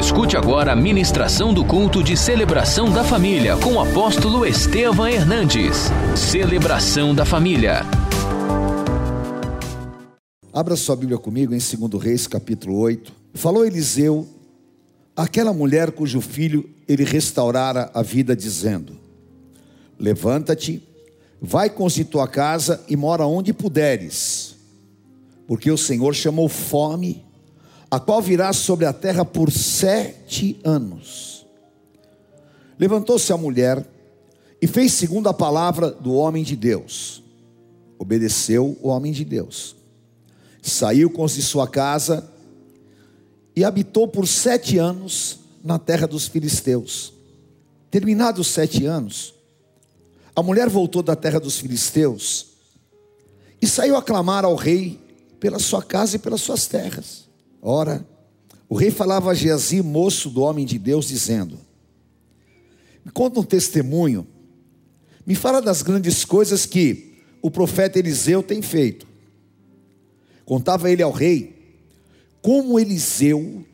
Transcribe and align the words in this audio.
Escute 0.00 0.34
agora 0.34 0.72
a 0.72 0.74
ministração 0.76 1.52
do 1.52 1.62
culto 1.62 2.02
de 2.02 2.16
celebração 2.16 2.90
da 2.90 3.04
família 3.04 3.54
com 3.58 3.74
o 3.74 3.80
apóstolo 3.80 4.46
Estevam 4.46 5.06
Hernandes. 5.06 5.90
Celebração 6.16 7.14
da 7.14 7.26
família. 7.26 7.82
Abra 10.54 10.74
sua 10.74 10.96
Bíblia 10.96 11.18
comigo 11.18 11.54
em 11.54 11.58
2 11.58 12.02
Reis, 12.02 12.26
capítulo 12.26 12.78
8. 12.78 13.12
Falou 13.34 13.62
Eliseu 13.62 14.26
aquela 15.14 15.52
mulher 15.52 15.92
cujo 15.92 16.22
filho 16.22 16.68
ele 16.88 17.04
restaurara 17.04 17.90
a 17.92 18.00
vida, 18.00 18.34
dizendo: 18.34 18.96
Levanta-te, 19.98 20.82
vai 21.42 21.68
constituir 21.68 22.10
tua 22.10 22.26
casa 22.26 22.82
e 22.88 22.96
mora 22.96 23.26
onde 23.26 23.52
puderes, 23.52 24.56
porque 25.46 25.70
o 25.70 25.76
Senhor 25.76 26.14
chamou 26.14 26.48
fome 26.48 27.22
a 27.90 27.98
qual 27.98 28.22
virá 28.22 28.52
sobre 28.52 28.86
a 28.86 28.92
terra 28.92 29.24
por 29.24 29.50
sete 29.50 30.60
anos. 30.62 31.44
Levantou-se 32.78 33.32
a 33.32 33.36
mulher 33.36 33.84
e 34.62 34.66
fez 34.66 34.92
segundo 34.92 35.28
a 35.28 35.34
palavra 35.34 35.90
do 35.90 36.14
homem 36.14 36.44
de 36.44 36.54
Deus. 36.54 37.22
Obedeceu 37.98 38.78
o 38.80 38.88
homem 38.88 39.12
de 39.12 39.24
Deus. 39.24 39.74
Saiu 40.62 41.10
com 41.10 41.26
de 41.26 41.42
sua 41.42 41.66
casa 41.66 42.30
e 43.56 43.64
habitou 43.64 44.06
por 44.06 44.28
sete 44.28 44.78
anos 44.78 45.40
na 45.64 45.78
terra 45.78 46.06
dos 46.06 46.28
filisteus. 46.28 47.12
Terminados 47.90 48.46
os 48.46 48.52
sete 48.52 48.86
anos, 48.86 49.34
a 50.34 50.42
mulher 50.42 50.68
voltou 50.68 51.02
da 51.02 51.16
terra 51.16 51.40
dos 51.40 51.58
filisteus 51.58 52.46
e 53.60 53.66
saiu 53.66 53.96
a 53.96 54.02
clamar 54.02 54.44
ao 54.44 54.54
rei 54.54 55.00
pela 55.40 55.58
sua 55.58 55.82
casa 55.82 56.16
e 56.16 56.18
pelas 56.18 56.40
suas 56.40 56.66
terras. 56.66 57.29
Ora, 57.62 58.06
o 58.68 58.74
rei 58.74 58.90
falava 58.90 59.30
a 59.30 59.34
Geazi, 59.34 59.82
moço 59.82 60.30
do 60.30 60.42
homem 60.42 60.64
de 60.64 60.78
Deus, 60.78 61.08
dizendo: 61.08 61.58
Me 63.04 63.10
conta 63.10 63.40
um 63.40 63.44
testemunho, 63.44 64.26
me 65.26 65.34
fala 65.34 65.60
das 65.60 65.82
grandes 65.82 66.24
coisas 66.24 66.64
que 66.64 67.22
o 67.42 67.50
profeta 67.50 67.98
Eliseu 67.98 68.42
tem 68.42 68.62
feito. 68.62 69.06
Contava 70.44 70.90
ele 70.90 71.02
ao 71.02 71.12
rei 71.12 71.58
como 72.42 72.78
Eliseu 72.78 73.64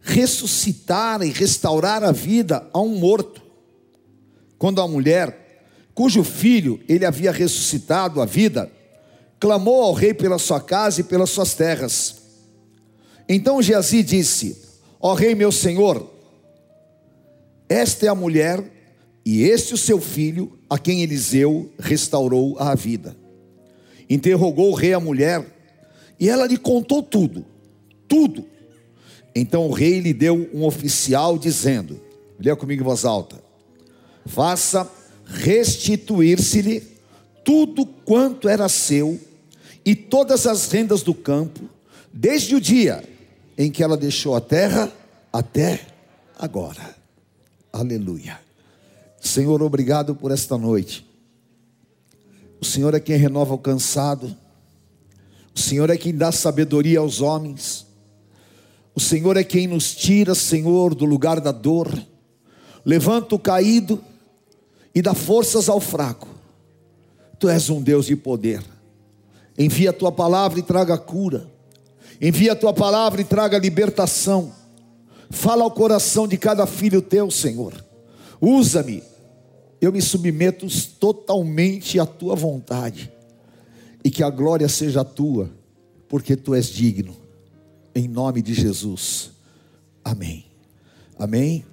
ressuscitara 0.00 1.26
e 1.26 1.30
restaurar 1.30 2.02
a 2.04 2.12
vida 2.12 2.68
a 2.72 2.80
um 2.80 2.96
morto. 2.98 3.42
Quando 4.56 4.80
a 4.80 4.88
mulher, 4.88 5.64
cujo 5.94 6.22
filho 6.22 6.80
ele 6.88 7.04
havia 7.04 7.32
ressuscitado 7.32 8.22
a 8.22 8.24
vida, 8.24 8.70
clamou 9.38 9.82
ao 9.82 9.92
rei 9.92 10.14
pela 10.14 10.38
sua 10.38 10.60
casa 10.60 11.00
e 11.00 11.04
pelas 11.04 11.30
suas 11.30 11.54
terras. 11.54 12.25
Então 13.28 13.60
Geazi 13.60 14.02
disse: 14.02 14.56
Ó 15.00 15.14
rei 15.14 15.34
meu 15.34 15.50
senhor, 15.50 16.08
esta 17.68 18.06
é 18.06 18.08
a 18.08 18.14
mulher 18.14 18.62
e 19.24 19.42
este 19.42 19.74
o 19.74 19.76
seu 19.76 20.00
filho, 20.00 20.56
a 20.70 20.78
quem 20.78 21.02
Eliseu 21.02 21.70
restaurou 21.78 22.56
a 22.60 22.74
vida. 22.74 23.16
Interrogou 24.08 24.70
o 24.70 24.74
rei 24.74 24.92
a 24.92 25.00
mulher, 25.00 25.44
e 26.18 26.28
ela 26.28 26.46
lhe 26.46 26.56
contou 26.56 27.02
tudo, 27.02 27.44
tudo. 28.06 28.44
Então 29.34 29.66
o 29.66 29.72
rei 29.72 29.98
lhe 29.98 30.12
deu 30.12 30.48
um 30.54 30.64
oficial 30.64 31.36
dizendo: 31.36 32.00
Leia 32.38 32.54
comigo 32.54 32.82
em 32.82 32.84
voz 32.84 33.04
alta. 33.04 33.42
Faça 34.26 34.88
restituir-se-lhe 35.24 36.82
tudo 37.44 37.84
quanto 37.84 38.48
era 38.48 38.68
seu 38.68 39.20
e 39.84 39.94
todas 39.94 40.46
as 40.46 40.70
rendas 40.70 41.02
do 41.02 41.14
campo, 41.14 41.68
desde 42.12 42.54
o 42.54 42.60
dia 42.60 43.02
em 43.56 43.70
que 43.70 43.82
ela 43.82 43.96
deixou 43.96 44.34
a 44.34 44.40
terra 44.40 44.92
até 45.32 45.80
agora. 46.38 46.94
Aleluia. 47.72 48.38
Senhor, 49.20 49.62
obrigado 49.62 50.14
por 50.14 50.30
esta 50.30 50.56
noite. 50.56 51.06
O 52.60 52.64
Senhor 52.64 52.94
é 52.94 53.00
quem 53.00 53.16
renova 53.16 53.54
o 53.54 53.58
cansado. 53.58 54.34
O 55.54 55.58
Senhor 55.58 55.90
é 55.90 55.96
quem 55.96 56.14
dá 56.14 56.30
sabedoria 56.30 56.98
aos 56.98 57.20
homens. 57.20 57.86
O 58.94 59.00
Senhor 59.00 59.36
é 59.36 59.44
quem 59.44 59.66
nos 59.66 59.94
tira, 59.94 60.34
Senhor, 60.34 60.94
do 60.94 61.04
lugar 61.04 61.40
da 61.40 61.52
dor. 61.52 61.92
Levanta 62.84 63.34
o 63.34 63.38
caído 63.38 64.02
e 64.94 65.02
dá 65.02 65.12
forças 65.12 65.68
ao 65.68 65.80
fraco. 65.80 66.28
Tu 67.38 67.48
és 67.48 67.68
um 67.68 67.82
Deus 67.82 68.06
de 68.06 68.16
poder. 68.16 68.62
Envia 69.58 69.90
a 69.90 69.92
tua 69.92 70.12
palavra 70.12 70.58
e 70.58 70.62
traga 70.62 70.96
cura. 70.96 71.50
Envia 72.20 72.52
a 72.52 72.56
tua 72.56 72.72
palavra 72.72 73.20
e 73.20 73.24
traga 73.24 73.58
libertação. 73.58 74.52
Fala 75.30 75.64
ao 75.64 75.70
coração 75.70 76.26
de 76.26 76.36
cada 76.36 76.66
filho 76.66 77.02
teu, 77.02 77.30
Senhor. 77.30 77.84
Usa-me. 78.40 79.02
Eu 79.80 79.92
me 79.92 80.00
submeto 80.00 80.66
totalmente 80.98 82.00
à 82.00 82.06
tua 82.06 82.34
vontade. 82.34 83.12
E 84.02 84.10
que 84.10 84.22
a 84.22 84.30
glória 84.30 84.68
seja 84.68 85.04
tua, 85.04 85.50
porque 86.08 86.36
tu 86.36 86.54
és 86.54 86.68
digno. 86.68 87.16
Em 87.94 88.08
nome 88.08 88.40
de 88.40 88.54
Jesus. 88.54 89.30
Amém. 90.04 90.46
Amém. 91.18 91.64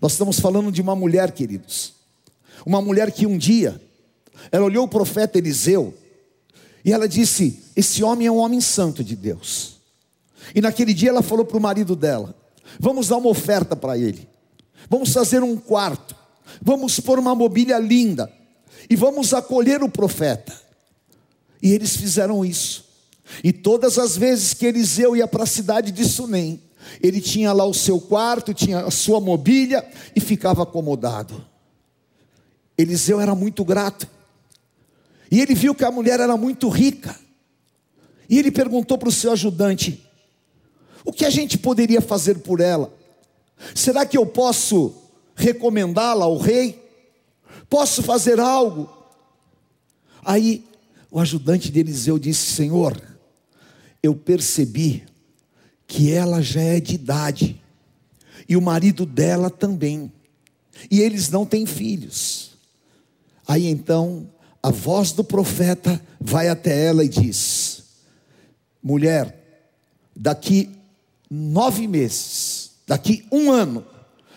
Nós 0.00 0.12
estamos 0.12 0.40
falando 0.40 0.72
de 0.72 0.80
uma 0.80 0.96
mulher, 0.96 1.32
queridos. 1.32 1.94
Uma 2.64 2.80
mulher 2.80 3.12
que 3.12 3.26
um 3.26 3.36
dia 3.36 3.80
ela 4.50 4.64
olhou 4.64 4.84
o 4.84 4.88
profeta 4.88 5.38
Eliseu 5.38 5.94
e 6.84 6.92
ela 6.92 7.08
disse: 7.08 7.62
Esse 7.74 8.02
homem 8.02 8.26
é 8.26 8.30
um 8.30 8.38
homem 8.38 8.60
santo 8.60 9.02
de 9.02 9.16
Deus. 9.16 9.80
E 10.54 10.60
naquele 10.60 10.92
dia 10.92 11.10
ela 11.10 11.22
falou 11.22 11.44
para 11.44 11.56
o 11.56 11.60
marido 11.60 11.94
dela: 11.94 12.34
Vamos 12.78 13.08
dar 13.08 13.16
uma 13.16 13.28
oferta 13.28 13.76
para 13.76 13.96
ele. 13.96 14.28
Vamos 14.88 15.12
fazer 15.12 15.42
um 15.42 15.56
quarto. 15.56 16.16
Vamos 16.60 16.98
pôr 17.00 17.18
uma 17.18 17.34
mobília 17.34 17.78
linda. 17.78 18.30
E 18.88 18.96
vamos 18.96 19.32
acolher 19.32 19.82
o 19.82 19.88
profeta. 19.88 20.52
E 21.62 21.72
eles 21.72 21.96
fizeram 21.96 22.44
isso. 22.44 22.84
E 23.42 23.52
todas 23.52 23.98
as 23.98 24.16
vezes 24.16 24.52
que 24.52 24.66
Eliseu 24.66 25.16
ia 25.16 25.26
para 25.26 25.44
a 25.44 25.46
cidade 25.46 25.90
de 25.90 26.04
Sunem, 26.04 26.60
ele 27.02 27.20
tinha 27.20 27.52
lá 27.52 27.64
o 27.64 27.72
seu 27.72 27.98
quarto, 27.98 28.52
tinha 28.52 28.80
a 28.80 28.90
sua 28.90 29.20
mobília 29.20 29.86
e 30.14 30.20
ficava 30.20 30.62
acomodado. 30.62 31.44
Eliseu 32.76 33.20
era 33.20 33.34
muito 33.34 33.64
grato. 33.64 34.06
E 35.30 35.40
ele 35.40 35.54
viu 35.54 35.74
que 35.74 35.84
a 35.84 35.90
mulher 35.90 36.20
era 36.20 36.36
muito 36.36 36.68
rica. 36.68 37.18
E 38.28 38.38
ele 38.38 38.50
perguntou 38.50 38.98
para 38.98 39.08
o 39.08 39.12
seu 39.12 39.32
ajudante: 39.32 40.03
o 41.04 41.12
que 41.12 41.24
a 41.24 41.30
gente 41.30 41.58
poderia 41.58 42.00
fazer 42.00 42.38
por 42.38 42.60
ela? 42.60 42.92
Será 43.74 44.06
que 44.06 44.16
eu 44.16 44.24
posso 44.24 44.94
recomendá-la 45.34 46.24
ao 46.24 46.38
rei? 46.38 46.82
Posso 47.68 48.02
fazer 48.02 48.40
algo? 48.40 48.88
Aí 50.24 50.64
o 51.10 51.20
ajudante 51.20 51.70
de 51.70 51.80
Eliseu 51.80 52.18
disse: 52.18 52.52
Senhor, 52.52 53.00
eu 54.02 54.14
percebi 54.14 55.04
que 55.86 56.12
ela 56.12 56.40
já 56.40 56.62
é 56.62 56.80
de 56.80 56.94
idade, 56.94 57.62
e 58.48 58.56
o 58.56 58.62
marido 58.62 59.04
dela 59.04 59.50
também, 59.50 60.10
e 60.90 61.00
eles 61.00 61.28
não 61.28 61.44
têm 61.44 61.66
filhos. 61.66 62.52
Aí 63.46 63.66
então 63.66 64.28
a 64.62 64.70
voz 64.70 65.12
do 65.12 65.22
profeta 65.22 66.00
vai 66.18 66.48
até 66.48 66.86
ela 66.86 67.04
e 67.04 67.08
diz: 67.08 67.84
Mulher, 68.82 69.68
daqui 70.16 70.73
nove 71.34 71.88
meses, 71.88 72.70
daqui 72.86 73.26
um 73.30 73.50
ano, 73.50 73.84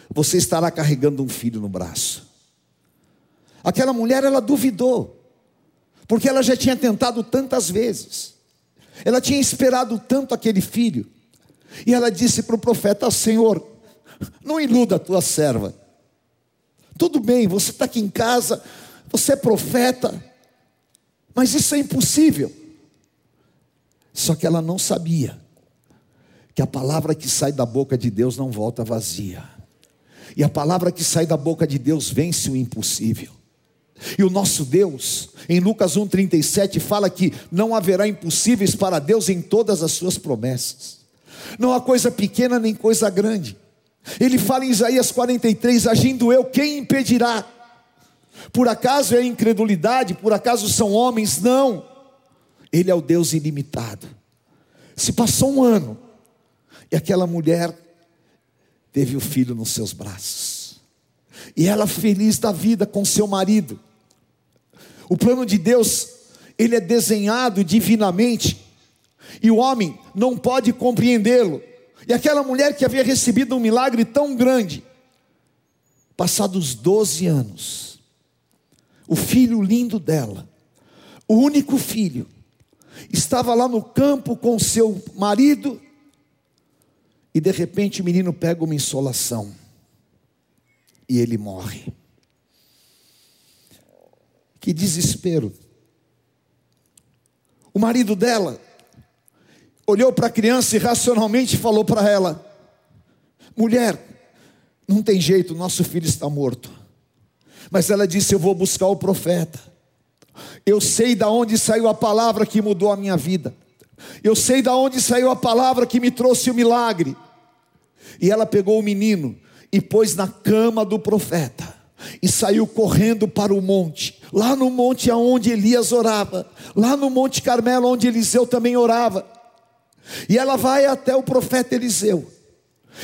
você 0.09 0.37
estará 0.37 0.71
carregando 0.71 1.23
um 1.23 1.29
filho 1.29 1.61
no 1.61 1.69
braço. 1.69 2.27
Aquela 3.63 3.93
mulher, 3.93 4.23
ela 4.23 4.41
duvidou, 4.41 5.21
porque 6.07 6.27
ela 6.27 6.41
já 6.41 6.55
tinha 6.55 6.75
tentado 6.75 7.23
tantas 7.23 7.69
vezes, 7.69 8.33
ela 9.05 9.21
tinha 9.21 9.39
esperado 9.39 9.99
tanto 9.99 10.33
aquele 10.33 10.61
filho, 10.61 11.05
e 11.85 11.93
ela 11.93 12.09
disse 12.09 12.43
para 12.43 12.55
o 12.55 12.59
profeta: 12.59 13.11
Senhor, 13.11 13.63
não 14.43 14.59
iluda 14.59 14.95
a 14.95 14.99
tua 14.99 15.21
serva, 15.21 15.75
tudo 16.97 17.19
bem, 17.19 17.47
você 17.47 17.71
está 17.71 17.85
aqui 17.85 17.99
em 17.99 18.09
casa, 18.09 18.63
você 19.09 19.33
é 19.33 19.35
profeta, 19.35 20.23
mas 21.35 21.53
isso 21.53 21.75
é 21.75 21.77
impossível. 21.77 22.51
Só 24.13 24.33
que 24.33 24.47
ela 24.47 24.63
não 24.63 24.79
sabia 24.79 25.46
que 26.57 26.61
a 26.63 26.65
palavra 26.65 27.13
que 27.13 27.29
sai 27.29 27.51
da 27.51 27.67
boca 27.67 27.95
de 27.95 28.09
Deus 28.09 28.35
não 28.35 28.49
volta 28.49 28.83
vazia. 28.83 29.43
E 30.35 30.43
a 30.43 30.49
palavra 30.49 30.91
que 30.91 31.03
sai 31.03 31.23
da 31.27 31.37
boca 31.37 31.67
de 31.67 31.77
Deus 31.77 32.09
vence 32.09 32.49
o 32.49 32.55
impossível. 32.55 33.31
E 34.17 34.23
o 34.23 34.29
nosso 34.31 34.65
Deus, 34.65 35.29
em 35.47 35.59
Lucas 35.59 35.95
1,37, 35.95 36.79
fala 36.79 37.11
que 37.11 37.31
não 37.51 37.75
haverá 37.75 38.07
impossíveis 38.07 38.73
para 38.73 38.97
Deus 38.97 39.29
em 39.29 39.39
todas 39.39 39.83
as 39.83 39.91
suas 39.91 40.17
promessas. 40.17 40.97
Não 41.59 41.73
há 41.73 41.79
coisa 41.79 42.09
pequena 42.09 42.57
nem 42.57 42.73
coisa 42.73 43.07
grande. 43.07 43.55
Ele 44.19 44.39
fala 44.39 44.65
em 44.65 44.71
Isaías 44.71 45.11
43: 45.11 45.85
agindo 45.85 46.33
eu, 46.33 46.43
quem 46.43 46.79
impedirá? 46.79 47.45
Por 48.51 48.67
acaso 48.67 49.15
é 49.15 49.23
incredulidade? 49.23 50.15
Por 50.15 50.33
acaso 50.33 50.67
são 50.67 50.91
homens? 50.91 51.39
Não. 51.39 51.85
Ele 52.73 52.89
é 52.89 52.95
o 52.95 53.01
Deus 53.01 53.33
ilimitado. 53.33 54.07
Se 54.95 55.13
passou 55.13 55.53
um 55.53 55.61
ano, 55.61 56.06
e 56.91 56.95
aquela 56.95 57.27
mulher 57.27 57.75
teve 58.91 59.15
o 59.15 59.19
filho 59.19 59.53
nos 59.53 59.69
seus 59.69 59.93
braços. 59.93 60.79
E 61.55 61.67
ela 61.67 61.85
feliz 61.87 62.39
da 62.39 62.51
vida 62.51 62.85
com 62.85 63.05
seu 63.05 63.27
marido. 63.27 63.79
O 65.09 65.17
plano 65.17 65.45
de 65.45 65.57
Deus, 65.57 66.09
ele 66.57 66.75
é 66.75 66.81
desenhado 66.81 67.63
divinamente, 67.63 68.65
e 69.41 69.51
o 69.51 69.57
homem 69.57 69.97
não 70.15 70.37
pode 70.37 70.73
compreendê-lo. 70.73 71.61
E 72.07 72.13
aquela 72.13 72.41
mulher 72.41 72.75
que 72.75 72.85
havia 72.85 73.03
recebido 73.03 73.55
um 73.55 73.59
milagre 73.59 74.05
tão 74.05 74.35
grande, 74.35 74.83
passados 76.15 76.73
12 76.73 77.27
anos, 77.27 77.99
o 79.07 79.15
filho 79.15 79.61
lindo 79.61 79.99
dela, 79.99 80.47
o 81.27 81.35
único 81.35 81.77
filho, 81.77 82.27
estava 83.11 83.53
lá 83.53 83.67
no 83.67 83.81
campo 83.81 84.35
com 84.35 84.57
seu 84.57 85.01
marido, 85.15 85.79
e 87.37 87.39
de 87.39 87.51
repente 87.51 88.01
o 88.01 88.03
menino 88.03 88.33
pega 88.33 88.63
uma 88.63 88.73
insolação, 88.73 89.53
e 91.07 91.19
ele 91.19 91.37
morre. 91.37 91.93
Que 94.59 94.73
desespero. 94.73 95.53
O 97.71 97.77
marido 97.77 98.15
dela 98.15 98.59
olhou 99.85 100.11
para 100.11 100.25
a 100.25 100.31
criança 100.31 100.75
e 100.75 100.79
racionalmente 100.79 101.57
falou 101.57 101.85
para 101.85 102.09
ela: 102.09 102.43
Mulher, 103.55 104.03
não 104.87 105.03
tem 105.03 105.21
jeito, 105.21 105.53
nosso 105.53 105.83
filho 105.83 106.07
está 106.07 106.27
morto. 106.27 106.71
Mas 107.69 107.91
ela 107.91 108.07
disse: 108.07 108.33
Eu 108.33 108.39
vou 108.39 108.55
buscar 108.55 108.87
o 108.87 108.95
profeta. 108.95 109.59
Eu 110.65 110.81
sei 110.81 111.13
da 111.13 111.29
onde 111.29 111.55
saiu 111.55 111.87
a 111.87 111.93
palavra 111.93 112.47
que 112.47 112.63
mudou 112.63 112.91
a 112.91 112.97
minha 112.97 113.15
vida. 113.15 113.55
Eu 114.23 114.35
sei 114.35 114.63
da 114.63 114.75
onde 114.75 114.99
saiu 114.99 115.29
a 115.29 115.35
palavra 115.35 115.85
que 115.85 115.99
me 115.99 116.09
trouxe 116.09 116.49
o 116.49 116.55
milagre. 116.55 117.15
E 118.19 118.31
ela 118.31 118.45
pegou 118.45 118.79
o 118.79 118.83
menino 118.83 119.37
e 119.71 119.81
pôs 119.81 120.15
na 120.15 120.27
cama 120.27 120.85
do 120.85 120.97
profeta 120.97 121.77
e 122.21 122.27
saiu 122.27 122.67
correndo 122.67 123.27
para 123.27 123.53
o 123.53 123.61
monte, 123.61 124.21
lá 124.31 124.55
no 124.55 124.69
monte 124.69 125.09
aonde 125.09 125.51
Elias 125.51 125.91
orava, 125.91 126.49
lá 126.75 126.95
no 126.95 127.09
monte 127.09 127.41
Carmelo 127.41 127.87
onde 127.87 128.07
Eliseu 128.07 128.45
também 128.45 128.77
orava. 128.77 129.25
E 130.29 130.37
ela 130.37 130.55
vai 130.55 130.85
até 130.85 131.15
o 131.15 131.23
profeta 131.23 131.75
Eliseu. 131.75 132.31